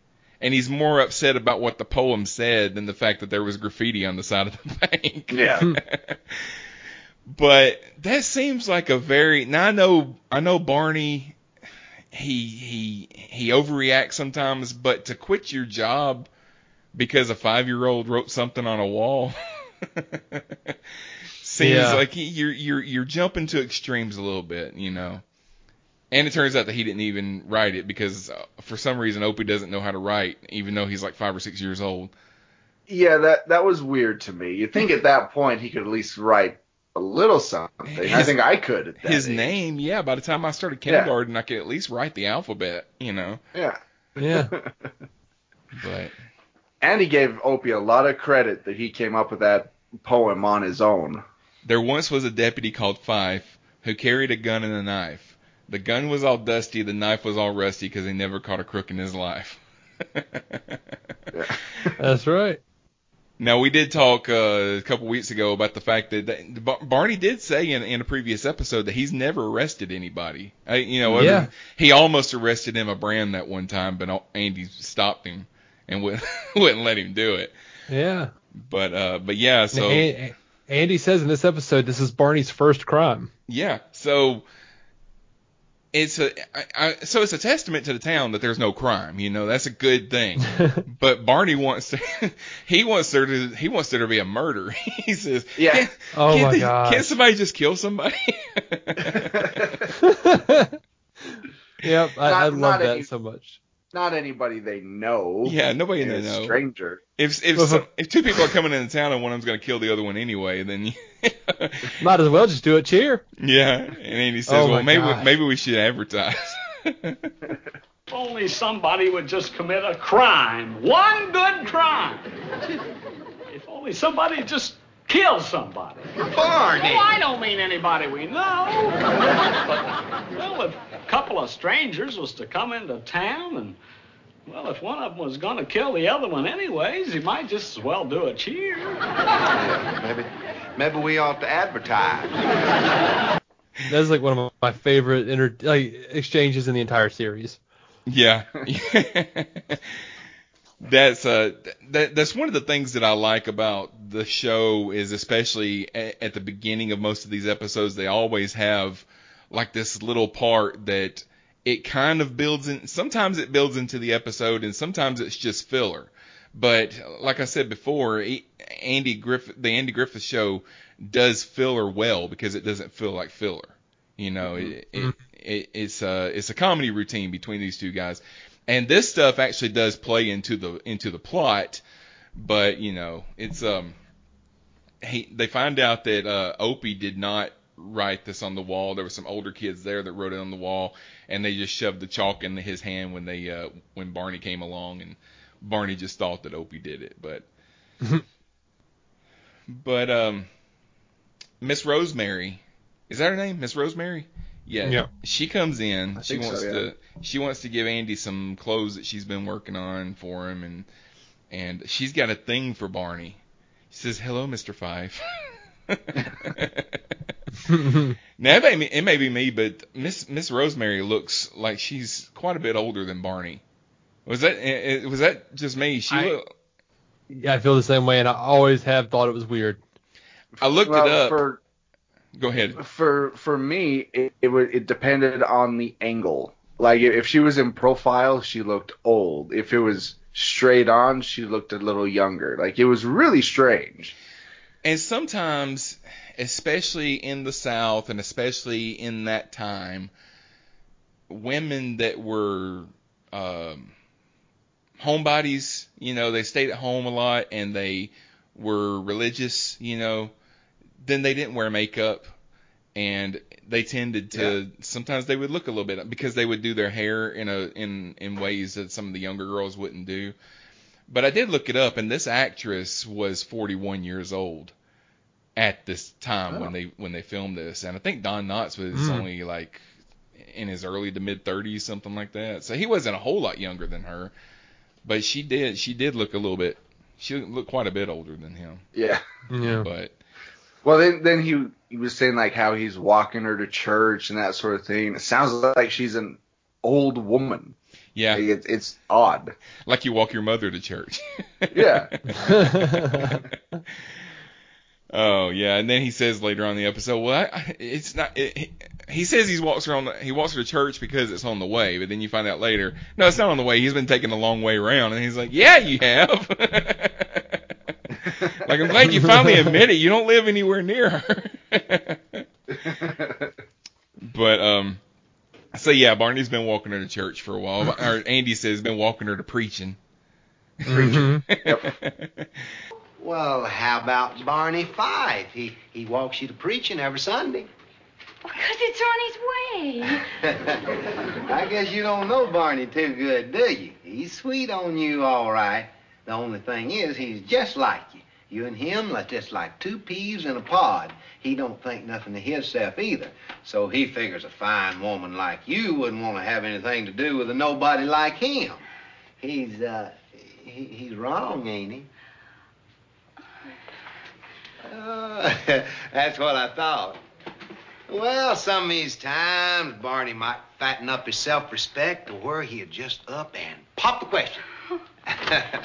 And 0.45 0.53
he's 0.53 0.69
more 0.69 0.99
upset 0.99 1.35
about 1.35 1.59
what 1.59 1.79
the 1.79 1.85
poem 1.85 2.27
said 2.27 2.75
than 2.75 2.85
the 2.85 2.93
fact 2.93 3.21
that 3.21 3.31
there 3.31 3.43
was 3.43 3.57
graffiti 3.57 4.05
on 4.05 4.15
the 4.15 4.21
side 4.21 4.45
of 4.47 4.57
the 4.63 4.87
bank. 4.87 5.31
Yeah. 5.31 5.59
but 7.25 7.81
that 8.03 8.23
seems 8.23 8.69
like 8.69 8.91
a 8.91 8.97
very 8.99 9.45
now 9.45 9.65
I 9.65 9.71
know 9.71 10.15
I 10.31 10.39
know 10.41 10.59
Barney 10.59 11.35
he 12.11 12.47
he 12.47 13.09
he 13.15 13.49
overreacts 13.49 14.13
sometimes, 14.13 14.71
but 14.71 15.05
to 15.05 15.15
quit 15.15 15.51
your 15.51 15.65
job 15.65 16.29
because 16.95 17.31
a 17.31 17.35
five 17.35 17.67
year 17.67 17.83
old 17.83 18.07
wrote 18.07 18.29
something 18.29 18.67
on 18.67 18.79
a 18.79 18.85
wall 18.85 19.33
seems 21.41 21.71
Yeah. 21.71 21.93
like 21.93 22.11
you're 22.13 22.51
you're 22.51 22.83
you're 22.83 23.05
jumping 23.05 23.47
to 23.47 23.61
extremes 23.63 24.17
a 24.17 24.21
little 24.21 24.43
bit, 24.43 24.75
you 24.75 24.91
know. 24.91 25.21
And 26.11 26.27
it 26.27 26.33
turns 26.33 26.55
out 26.55 26.67
that 26.67 26.75
he 26.75 26.83
didn't 26.83 27.01
even 27.01 27.43
write 27.47 27.75
it 27.75 27.87
because 27.87 28.29
uh, 28.29 28.45
for 28.61 28.77
some 28.77 28.97
reason 28.99 29.23
Opie 29.23 29.43
doesn't 29.43 29.71
know 29.71 29.81
how 29.81 29.91
to 29.91 29.97
write, 29.97 30.37
even 30.49 30.75
though 30.75 30.85
he's 30.85 31.01
like 31.03 31.15
five 31.15 31.35
or 31.35 31.39
six 31.39 31.59
years 31.59 31.81
old. 31.81 32.09
Yeah, 32.87 33.17
that 33.17 33.47
that 33.49 33.65
was 33.65 33.81
weird 33.81 34.21
to 34.21 34.33
me. 34.33 34.53
You 34.53 34.67
think 34.67 34.91
at 34.91 35.03
that 35.03 35.31
point 35.31 35.61
he 35.61 35.69
could 35.71 35.81
at 35.81 35.87
least 35.87 36.17
write 36.17 36.59
a 36.95 36.99
little 36.99 37.39
something. 37.39 37.99
I 38.13 38.23
think 38.23 38.39
I 38.39 38.55
could 38.55 38.87
at 38.89 39.01
that 39.01 39.11
His 39.11 39.27
age. 39.27 39.35
name, 39.35 39.79
yeah. 39.79 40.01
By 40.03 40.15
the 40.15 40.21
time 40.21 40.45
I 40.45 40.51
started 40.51 40.77
Yeah. 40.85 40.91
kindergarten, 40.99 41.35
I 41.35 41.41
could 41.41 41.57
at 41.57 41.67
least 41.67 41.89
write 41.89 42.13
the 42.13 42.27
alphabet, 42.27 42.85
you 42.99 43.11
know. 43.11 43.39
Yeah. 43.53 43.77
Yeah. 44.15 44.47
But 45.83 46.11
And 46.81 47.01
he 47.01 47.07
gave 47.07 47.39
Opie 47.43 47.71
a 47.71 47.79
lot 47.79 48.07
of 48.07 48.17
credit 48.17 48.65
that 48.65 48.77
he 48.77 48.89
came 48.91 49.15
up 49.15 49.31
with 49.31 49.41
that 49.41 49.73
poem 50.03 50.45
on 50.45 50.61
his 50.61 50.79
own. 50.81 51.23
There 51.65 51.81
once 51.81 52.09
was 52.11 52.23
a 52.23 52.31
deputy 52.31 52.71
called 52.71 52.99
Fife 52.99 53.57
who 53.81 53.95
carried 53.95 54.31
a 54.31 54.35
gun 54.35 54.63
and 54.63 54.73
a 54.73 54.83
knife. 54.83 55.34
The 55.69 55.79
gun 55.79 56.09
was 56.09 56.23
all 56.23 56.37
dusty, 56.37 56.81
the 56.83 56.93
knife 56.93 57.25
was 57.25 57.37
all 57.37 57.53
rusty 57.53 57.87
because 57.87 58.05
he 58.05 58.13
never 58.13 58.39
caught 58.39 58.59
a 58.59 58.63
crook 58.63 58.91
in 58.91 58.97
his 58.97 59.15
life. 59.15 59.59
That's 61.99 62.27
right. 62.27 62.61
now 63.39 63.59
we 63.59 63.69
did 63.69 63.91
talk 63.91 64.29
uh, 64.29 64.33
a 64.77 64.81
couple 64.81 65.07
weeks 65.07 65.31
ago 65.31 65.53
about 65.53 65.73
the 65.73 65.81
fact 65.81 66.11
that, 66.11 66.25
that 66.27 66.87
Barney 66.89 67.15
did 67.15 67.41
say 67.41 67.71
in, 67.71 67.83
in 67.83 68.01
a 68.01 68.03
previous 68.03 68.45
episode 68.45 68.83
that 68.83 68.93
he's 68.93 69.11
never 69.11 69.43
arrested 69.45 69.91
anybody. 69.91 70.53
I, 70.67 70.75
you 70.77 71.01
know, 71.01 71.17
other- 71.17 71.25
Yeah. 71.25 71.47
he 71.77 71.91
almost 71.91 72.33
arrested 72.33 72.77
Emma 72.77 72.95
Brand 72.95 73.35
that 73.35 73.47
one 73.47 73.67
time, 73.67 73.97
but 73.97 74.23
Andy 74.33 74.65
stopped 74.65 75.25
him 75.27 75.47
and 75.87 76.03
wouldn't, 76.03 76.23
wouldn't 76.55 76.81
let 76.83 76.97
him 76.97 77.13
do 77.13 77.35
it. 77.35 77.53
Yeah. 77.89 78.29
But 78.69 78.93
uh, 78.93 79.19
but 79.19 79.35
yeah, 79.35 79.65
so. 79.65 79.89
A- 79.89 80.33
Andy 80.69 80.97
says 80.97 81.21
in 81.21 81.27
this 81.27 81.45
episode 81.45 81.85
this 81.85 81.99
is 81.99 82.11
Barney's 82.11 82.49
first 82.49 82.85
crime. 82.85 83.31
Yeah. 83.47 83.79
So 83.91 84.43
it's 85.95 86.19
a 86.19 86.31
I, 86.57 86.63
I, 86.75 86.93
so 87.05 87.21
it's 87.21 87.33
a 87.33 87.37
testament 87.37 87.85
to 87.85 87.93
the 87.93 87.99
town 87.99 88.33
that 88.33 88.41
there's 88.41 88.59
no 88.59 88.73
crime. 88.73 89.19
You 89.19 89.29
know, 89.29 89.45
that's 89.45 89.65
a 89.65 89.69
good 89.69 90.11
thing. 90.11 90.41
but 90.99 91.25
Barney 91.25 91.55
wants 91.55 91.89
to 91.91 91.99
he 92.67 92.83
wants 92.83 93.11
there 93.11 93.25
to 93.25 93.47
he 93.49 93.69
wants 93.69 93.89
there 93.89 94.01
to 94.01 94.07
be 94.07 94.19
a 94.19 94.25
murder. 94.25 94.71
he 95.05 95.13
says, 95.13 95.45
Yeah. 95.57 95.71
"Can't- 95.71 95.97
Oh 96.17 96.33
can't 96.33 96.41
my 96.43 96.51
they- 96.51 96.59
gosh. 96.59 96.93
Can't 96.93 97.05
somebody 97.05 97.35
just 97.35 97.55
kill 97.55 97.75
somebody? 97.75 98.15
Yep, 101.83 102.11
I, 102.17 102.29
Not- 102.29 102.33
I 102.33 102.47
love 102.49 102.79
that 102.79 102.89
any- 102.89 103.03
so 103.03 103.19
much. 103.19 103.61
Not 103.95 104.13
anybody 104.13 104.59
they 104.59 104.81
know. 104.81 105.45
yeah, 105.47 105.71
nobody 105.71 106.01
A 106.01 106.05
they 106.05 106.21
know. 106.21 106.43
stranger. 106.43 107.01
If 107.17 107.43
if 107.45 107.57
some, 107.61 107.87
if 107.97 108.09
two 108.09 108.23
people 108.23 108.43
are 108.43 108.49
coming 108.49 108.73
into 108.73 108.91
town 108.95 109.13
and 109.13 109.23
one 109.23 109.31
of 109.31 109.37
them's 109.37 109.45
going 109.45 109.57
to 109.57 109.65
kill 109.65 109.79
the 109.79 109.91
other 109.93 110.03
one 110.03 110.17
anyway, 110.17 110.63
then 110.63 110.93
Might 112.03 112.19
as 112.19 112.27
well 112.27 112.45
just 112.45 112.61
do 112.65 112.75
it. 112.75 112.85
Cheer. 112.85 113.23
yeah. 113.41 113.77
And 113.83 113.97
Andy 113.97 114.41
says, 114.41 114.53
Oh 114.53 114.69
well, 114.69 114.83
maybe 114.83 115.01
gosh. 115.01 115.23
maybe 115.23 115.45
we 115.45 115.55
should 115.55 115.75
advertise. 115.75 116.35
If 118.07 118.13
only 118.13 118.47
somebody 118.47 119.09
would 119.09 119.25
just 119.27 119.55
commit 119.55 119.83
a 119.83 119.95
crime. 119.95 120.83
One 120.83 121.31
good 121.31 121.65
crime. 121.65 122.19
If 123.51 123.67
only 123.67 123.93
somebody 123.93 124.43
just 124.43 124.75
kill 125.07 125.39
somebody. 125.39 125.99
Barney! 126.15 126.93
Oh, 126.93 126.99
I 126.99 127.17
don't 127.19 127.39
mean 127.39 127.59
anybody 127.59 128.07
we 128.07 128.25
know. 128.25 128.65
But, 129.67 130.31
well, 130.37 130.61
if 130.63 130.75
a 130.75 131.07
couple 131.07 131.39
of 131.39 131.49
strangers 131.49 132.17
was 132.17 132.33
to 132.33 132.45
come 132.45 132.73
into 132.73 132.99
town 132.99 133.57
and, 133.57 133.75
well, 134.47 134.69
if 134.69 134.81
one 134.81 135.01
of 135.01 135.15
them 135.15 135.25
was 135.25 135.37
going 135.37 135.57
to 135.57 135.65
kill 135.65 135.93
the 135.93 136.07
other 136.07 136.27
one 136.27 136.47
anyways, 136.47 137.13
he 137.13 137.19
might 137.19 137.49
just 137.49 137.77
as 137.77 137.83
well 137.83 138.05
do 138.05 138.25
a 138.25 138.33
cheer. 138.33 138.77
Maybe, 140.01 140.25
maybe 140.77 140.97
we 140.99 141.17
ought 141.17 141.41
to 141.41 141.49
advertise. 141.49 143.41
That's 143.91 144.09
like 144.09 144.21
one 144.21 144.37
of 144.37 144.51
my 144.61 144.71
favorite 144.71 145.27
inter- 145.27 145.55
like 145.61 145.93
exchanges 146.09 146.67
in 146.67 146.75
the 146.75 146.81
entire 146.81 147.09
series. 147.09 147.59
Yeah. 148.05 148.43
that's 150.89 151.25
uh 151.25 151.51
that 151.89 152.15
that's 152.15 152.35
one 152.35 152.47
of 152.47 152.53
the 152.53 152.61
things 152.61 152.93
that 152.93 153.03
I 153.03 153.11
like 153.11 153.47
about 153.47 154.09
the 154.09 154.25
show 154.25 154.91
is 154.91 155.11
especially 155.11 155.93
at, 155.93 156.21
at 156.21 156.33
the 156.33 156.39
beginning 156.39 156.91
of 156.91 156.99
most 156.99 157.25
of 157.25 157.31
these 157.31 157.47
episodes 157.47 157.95
they 157.95 158.07
always 158.07 158.53
have 158.53 159.03
like 159.49 159.73
this 159.73 160.01
little 160.01 160.27
part 160.27 160.85
that 160.85 161.23
it 161.65 161.83
kind 161.83 162.21
of 162.21 162.37
builds 162.37 162.67
in 162.67 162.87
sometimes 162.87 163.39
it 163.39 163.51
builds 163.51 163.75
into 163.75 163.99
the 163.99 164.13
episode 164.13 164.63
and 164.63 164.75
sometimes 164.75 165.19
it's 165.19 165.35
just 165.35 165.67
filler. 165.67 166.09
But 166.57 166.97
like 167.19 167.41
I 167.41 167.45
said 167.45 167.67
before, 167.67 168.23
Andy 168.81 169.15
Griffith 169.15 169.55
the 169.61 169.71
Andy 169.71 169.91
Griffith 169.91 170.21
show 170.21 170.63
does 171.11 171.43
filler 171.43 171.89
well 171.89 172.27
because 172.27 172.55
it 172.55 172.63
doesn't 172.63 172.93
feel 172.93 173.11
like 173.11 173.31
filler. 173.31 173.67
You 174.15 174.31
know, 174.31 174.55
it, 174.55 174.87
it, 174.93 175.15
it, 175.33 175.69
it's 175.73 176.01
a 176.01 176.27
it's 176.27 176.49
a 176.49 176.53
comedy 176.53 176.91
routine 176.91 177.31
between 177.31 177.59
these 177.59 177.77
two 177.77 177.91
guys, 177.91 178.21
and 178.67 178.87
this 178.87 179.09
stuff 179.09 179.39
actually 179.39 179.69
does 179.69 179.95
play 179.95 180.29
into 180.29 180.57
the 180.57 180.79
into 180.89 181.11
the 181.11 181.19
plot, 181.19 181.81
but 182.35 182.79
you 182.79 182.93
know, 182.93 183.23
it's 183.37 183.63
um, 183.63 183.93
he 185.03 185.29
they 185.33 185.47
find 185.47 185.79
out 185.79 186.03
that 186.05 186.25
uh, 186.25 186.55
Opie 186.59 186.95
did 186.95 187.17
not 187.17 187.51
write 187.77 188.25
this 188.25 188.41
on 188.41 188.55
the 188.55 188.61
wall. 188.61 188.95
There 188.95 189.03
were 189.03 189.09
some 189.09 189.27
older 189.27 189.51
kids 189.51 189.83
there 189.83 190.01
that 190.01 190.11
wrote 190.11 190.33
it 190.33 190.39
on 190.39 190.51
the 190.51 190.57
wall, 190.57 190.95
and 191.29 191.43
they 191.43 191.55
just 191.55 191.73
shoved 191.73 191.99
the 191.99 192.07
chalk 192.07 192.43
into 192.43 192.61
his 192.61 192.81
hand 192.81 193.13
when 193.13 193.25
they 193.25 193.49
uh, 193.49 193.69
when 193.93 194.11
Barney 194.11 194.39
came 194.39 194.61
along, 194.61 195.01
and 195.01 195.15
Barney 195.61 195.95
just 195.95 196.17
thought 196.17 196.43
that 196.43 196.53
Opie 196.53 196.79
did 196.79 197.01
it, 197.01 197.17
but 197.21 197.43
but 199.67 200.09
um, 200.09 200.45
Miss 201.61 201.85
Rosemary, 201.85 202.61
is 203.09 203.19
that 203.19 203.29
her 203.29 203.37
name? 203.37 203.59
Miss 203.59 203.75
Rosemary? 203.75 204.27
Yeah. 204.65 204.89
Yeah. 204.89 205.05
She 205.23 205.47
comes 205.47 205.79
in. 205.79 206.17
I 206.17 206.21
she 206.21 206.33
think 206.33 206.43
so, 206.43 206.49
wants 206.49 206.63
yeah. 206.63 206.71
to 206.71 206.95
she 207.21 207.39
wants 207.39 207.61
to 207.61 207.69
give 207.69 207.87
Andy 207.87 208.15
some 208.15 208.55
clothes 208.55 208.95
that 208.95 209.05
she's 209.05 209.25
been 209.25 209.45
working 209.45 209.75
on 209.75 210.15
for 210.15 210.49
him 210.49 210.63
and 210.63 210.85
and 211.51 211.89
she's 211.89 212.13
got 212.13 212.29
a 212.29 212.35
thing 212.35 212.73
for 212.73 212.87
Barney. 212.87 213.37
She 213.91 213.99
says, 213.99 214.19
"Hello, 214.19 214.47
Mr. 214.47 214.73
Fife." 214.73 215.21
now 217.69 218.55
it 218.57 218.63
may, 218.63 218.75
be, 218.75 218.85
it 218.85 219.03
may 219.03 219.17
be 219.17 219.29
me, 219.29 219.51
but 219.51 219.85
Miss 219.93 220.27
Miss 220.27 220.51
Rosemary 220.51 221.01
looks 221.01 221.51
like 221.55 221.79
she's 221.79 222.29
quite 222.33 222.57
a 222.57 222.59
bit 222.59 222.75
older 222.75 223.05
than 223.05 223.21
Barney. 223.21 223.61
Was 224.25 224.41
that 224.41 224.57
eh, 224.57 225.03
eh, 225.03 225.05
was 225.05 225.19
that 225.19 225.53
just 225.55 225.77
me? 225.77 225.99
She 225.99 226.15
I- 226.15 226.25
look, 226.25 226.55
yeah, 227.29 227.53
I 227.53 227.59
feel 227.59 227.75
the 227.75 227.83
same 227.83 228.05
way, 228.05 228.19
and 228.19 228.27
I 228.27 228.33
always 228.33 228.83
have 228.83 229.09
thought 229.09 229.29
it 229.29 229.33
was 229.33 229.45
weird. 229.45 229.81
I 230.61 230.67
looked 230.67 230.91
well, 230.91 231.05
it 231.05 231.11
up. 231.11 231.29
for 231.29 231.61
Go 232.39 232.49
ahead. 232.49 232.85
for 232.85 233.31
for 233.35 233.57
me, 233.57 234.09
it 234.13 234.33
it, 234.41 234.47
would, 234.49 234.73
it 234.73 234.87
depended 234.87 235.43
on 235.43 235.77
the 235.77 235.95
angle. 236.01 236.53
Like 236.77 237.01
if 237.01 237.27
she 237.27 237.39
was 237.39 237.57
in 237.57 237.73
profile, 237.73 238.41
she 238.41 238.61
looked 238.61 238.91
old. 239.03 239.53
If 239.53 239.73
it 239.73 239.79
was 239.79 240.15
straight 240.33 240.89
on, 240.89 241.21
she 241.21 241.45
looked 241.45 241.71
a 241.71 241.77
little 241.77 242.07
younger. 242.07 242.57
Like 242.59 242.77
it 242.77 242.85
was 242.85 243.05
really 243.05 243.41
strange. 243.41 244.15
And 244.83 244.99
sometimes, 244.99 245.97
especially 246.37 247.15
in 247.15 247.43
the 247.43 247.51
South 247.51 248.09
and 248.09 248.19
especially 248.19 248.91
in 248.91 249.25
that 249.25 249.51
time, 249.51 250.11
women 251.29 251.97
that 251.97 252.19
were 252.19 252.83
um, 253.33 253.91
homebodies, 255.01 255.87
you 255.97 256.13
know, 256.13 256.31
they 256.31 256.43
stayed 256.43 256.69
at 256.69 256.77
home 256.77 257.05
a 257.05 257.09
lot 257.09 257.47
and 257.51 257.75
they 257.75 258.11
were 258.55 259.01
religious, 259.01 259.77
you 259.79 259.97
know, 259.97 260.29
then 261.05 261.21
they 261.21 261.33
didn't 261.33 261.53
wear 261.55 261.69
makeup 261.69 262.25
and 262.95 263.41
they 263.67 263.83
tended 263.83 264.31
to 264.31 264.71
sometimes 264.81 265.25
they 265.25 265.35
would 265.35 265.51
look 265.51 265.67
a 265.67 265.71
little 265.71 265.83
bit 265.83 266.09
because 266.09 266.33
they 266.33 266.45
would 266.45 266.61
do 266.61 266.73
their 266.73 266.89
hair 266.89 267.29
in 267.29 267.49
a 267.49 267.67
in 267.75 268.15
in 268.19 268.39
ways 268.39 268.75
that 268.75 268.91
some 268.91 269.07
of 269.07 269.13
the 269.13 269.19
younger 269.19 269.45
girls 269.45 269.75
wouldn't 269.77 270.05
do. 270.05 270.33
But 271.07 271.25
I 271.25 271.29
did 271.29 271.49
look 271.49 271.69
it 271.69 271.75
up 271.75 271.97
and 271.97 272.09
this 272.09 272.25
actress 272.27 273.05
was 273.05 273.43
41 273.43 274.03
years 274.03 274.33
old 274.33 274.71
at 275.57 275.85
this 275.85 276.11
time 276.21 276.59
when 276.59 276.69
Oh. 276.69 276.71
they 276.73 276.83
when 276.97 277.11
they 277.11 277.21
filmed 277.21 277.57
this 277.57 277.83
and 277.83 277.95
I 277.95 277.99
think 277.99 278.23
Don 278.23 278.47
Knotts 278.47 278.77
was 278.77 278.93
Mm. 278.93 279.09
only 279.11 279.43
like 279.43 279.79
in 280.53 280.67
his 280.69 280.85
early 280.85 281.11
to 281.11 281.19
mid 281.19 281.43
30s 281.43 281.81
something 281.81 282.15
like 282.15 282.31
that. 282.31 282.63
So 282.63 282.75
he 282.75 282.85
wasn't 282.85 283.15
a 283.15 283.19
whole 283.19 283.41
lot 283.41 283.59
younger 283.59 283.87
than 283.87 284.03
her. 284.03 284.31
But 285.05 285.23
she 285.23 285.43
did 285.43 285.77
she 285.77 285.93
did 285.93 286.15
look 286.15 286.33
a 286.33 286.37
little 286.37 286.57
bit 286.57 286.77
she 287.17 287.35
looked 287.35 287.69
quite 287.69 287.87
a 287.87 287.91
bit 287.91 288.07
older 288.09 288.35
than 288.35 288.55
him. 288.55 288.79
Yeah. 288.93 289.19
Yeah. 289.51 289.83
But 289.83 290.11
Well, 290.85 290.99
then 290.99 291.21
then 291.23 291.41
he 291.41 291.65
he 291.89 291.97
was 291.97 292.15
saying 292.15 292.35
like 292.35 292.53
how 292.53 292.73
he's 292.75 292.97
walking 292.97 293.41
her 293.43 293.57
to 293.57 293.67
church 293.67 294.29
and 294.29 294.39
that 294.39 294.55
sort 294.55 294.75
of 294.79 294.85
thing. 294.85 295.15
It 295.15 295.21
sounds 295.21 295.51
like 295.51 295.91
she's 295.91 296.15
an 296.15 296.37
old 296.83 297.17
woman. 297.17 297.73
yeah, 298.13 298.35
Like, 298.35 298.43
it, 298.43 298.65
it's 298.69 298.95
odd. 299.09 299.55
like 299.85 300.05
you 300.05 300.13
walk 300.13 300.31
your 300.33 300.43
mother 300.43 300.69
to 300.71 300.79
church. 300.79 301.19
Yeah. 301.75 302.07
Oh 305.13 305.49
yeah, 305.49 305.77
and 305.77 305.89
then 305.89 306.01
he 306.01 306.11
says 306.11 306.41
later 306.41 306.65
on 306.65 306.71
in 306.71 306.77
the 306.77 306.87
episode, 306.87 307.19
well, 307.19 307.33
I, 307.53 307.57
I- 307.57 307.75
it's 307.79 308.15
not. 308.15 308.37
It, 308.37 308.57
he, 308.57 308.71
he 309.07 309.23
says 309.25 309.47
he 309.47 309.59
walks 309.59 309.85
her 309.85 309.95
on. 309.95 310.05
The, 310.05 310.13
he 310.15 310.31
walks 310.31 310.53
her 310.55 310.63
to 310.63 310.67
church 310.67 310.99
because 310.99 311.31
it's 311.31 311.45
on 311.45 311.59
the 311.59 311.65
way, 311.65 311.99
but 311.99 312.09
then 312.09 312.21
you 312.21 312.27
find 312.27 312.47
out 312.47 312.59
later, 312.59 312.95
no, 313.15 313.27
it's 313.27 313.37
not 313.37 313.49
on 313.49 313.57
the 313.57 313.63
way. 313.63 313.79
He's 313.79 313.93
been 313.93 314.07
taking 314.07 314.31
a 314.31 314.35
long 314.35 314.61
way 314.63 314.75
around, 314.77 315.13
and 315.13 315.23
he's 315.23 315.37
like, 315.37 315.49
yeah, 315.53 315.77
you 315.77 315.99
have. 316.01 316.49
like 318.67 318.79
I'm 318.79 318.87
glad 318.87 319.13
you 319.13 319.21
finally 319.21 319.53
admit 319.55 319.89
it. 319.89 319.95
You 319.95 320.09
don't 320.09 320.27
live 320.27 320.47
anywhere 320.47 320.81
near 320.81 321.09
her. 321.09 321.45
but 324.21 324.59
um, 324.59 324.99
so 325.77 325.91
yeah, 325.91 326.15
Barney's 326.15 326.49
been 326.49 326.65
walking 326.65 326.91
her 326.91 326.99
to 326.99 327.07
church 327.07 327.41
for 327.41 327.55
a 327.55 327.59
while. 327.59 327.89
Or 327.89 328.23
Andy 328.25 328.55
says 328.55 328.71
he's 328.71 328.81
been 328.81 328.97
walking 328.97 329.27
her 329.27 329.37
to 329.37 329.43
preaching. 329.43 329.95
Mhm. 330.79 331.43
Well, 333.25 333.65
how 333.65 334.01
about 334.01 334.45
Barney 334.45 334.83
Fife? 334.83 335.47
He 335.51 335.75
he 335.91 336.05
walks 336.05 336.43
you 336.43 336.47
to 336.47 336.53
preaching 336.53 336.99
every 336.99 337.17
Sunday. 337.17 337.65
Because 338.43 338.77
it's 338.79 339.01
on 339.01 339.19
his 339.25 339.37
way. 340.03 340.19
I 341.53 341.65
guess 341.67 341.91
you 341.91 342.03
don't 342.03 342.27
know 342.27 342.45
Barney 342.45 342.85
too 342.85 343.15
good, 343.15 343.51
do 343.51 343.71
you? 343.73 343.93
He's 344.03 344.31
sweet 344.31 344.69
on 344.69 344.99
you, 344.99 345.23
all 345.23 345.51
right. 345.51 345.87
The 346.25 346.33
only 346.33 346.59
thing 346.59 346.91
is, 346.91 347.17
he's 347.17 347.41
just 347.41 347.75
like 347.77 348.03
you. 348.13 348.14
You 348.49 348.67
and 348.67 348.77
him 348.77 349.15
are 349.15 349.23
just 349.23 349.51
like 349.51 349.79
two 349.79 349.97
peas 349.97 350.45
in 350.45 350.55
a 350.55 350.61
pod. 350.61 351.11
He 351.39 351.55
don't 351.55 351.81
think 351.81 352.05
nothing 352.05 352.35
of 352.35 352.41
himself 352.41 352.99
either. 352.99 353.29
So 353.63 353.87
he 353.87 354.05
figures 354.05 354.43
a 354.43 354.49
fine 354.49 355.01
woman 355.01 355.35
like 355.35 355.61
you 355.65 355.95
wouldn't 355.95 356.21
want 356.21 356.37
to 356.37 356.43
have 356.43 356.63
anything 356.63 357.05
to 357.07 357.11
do 357.11 357.37
with 357.37 357.49
a 357.49 357.53
nobody 357.53 358.05
like 358.05 358.35
him. 358.35 358.73
He's, 359.39 359.81
uh, 359.81 360.11
he, 360.63 360.85
he's 360.85 361.15
wrong, 361.15 361.67
ain't 361.67 361.91
he? 361.91 362.05
Uh, 364.93 365.53
that's 366.13 366.37
what 366.39 366.55
I 366.55 366.73
thought. 366.75 367.17
Well, 368.09 368.55
some 368.55 368.83
of 368.83 368.89
these 368.89 369.15
times, 369.15 369.95
Barney 370.01 370.33
might 370.33 370.59
fatten 370.79 371.09
up 371.09 371.25
his 371.25 371.37
self-respect 371.37 372.27
to 372.27 372.33
where 372.33 372.61
he'd 372.61 372.91
just 372.91 373.21
up 373.27 373.55
and 373.55 373.79
pop 373.95 374.19
the 374.19 374.25
question. 374.27 374.61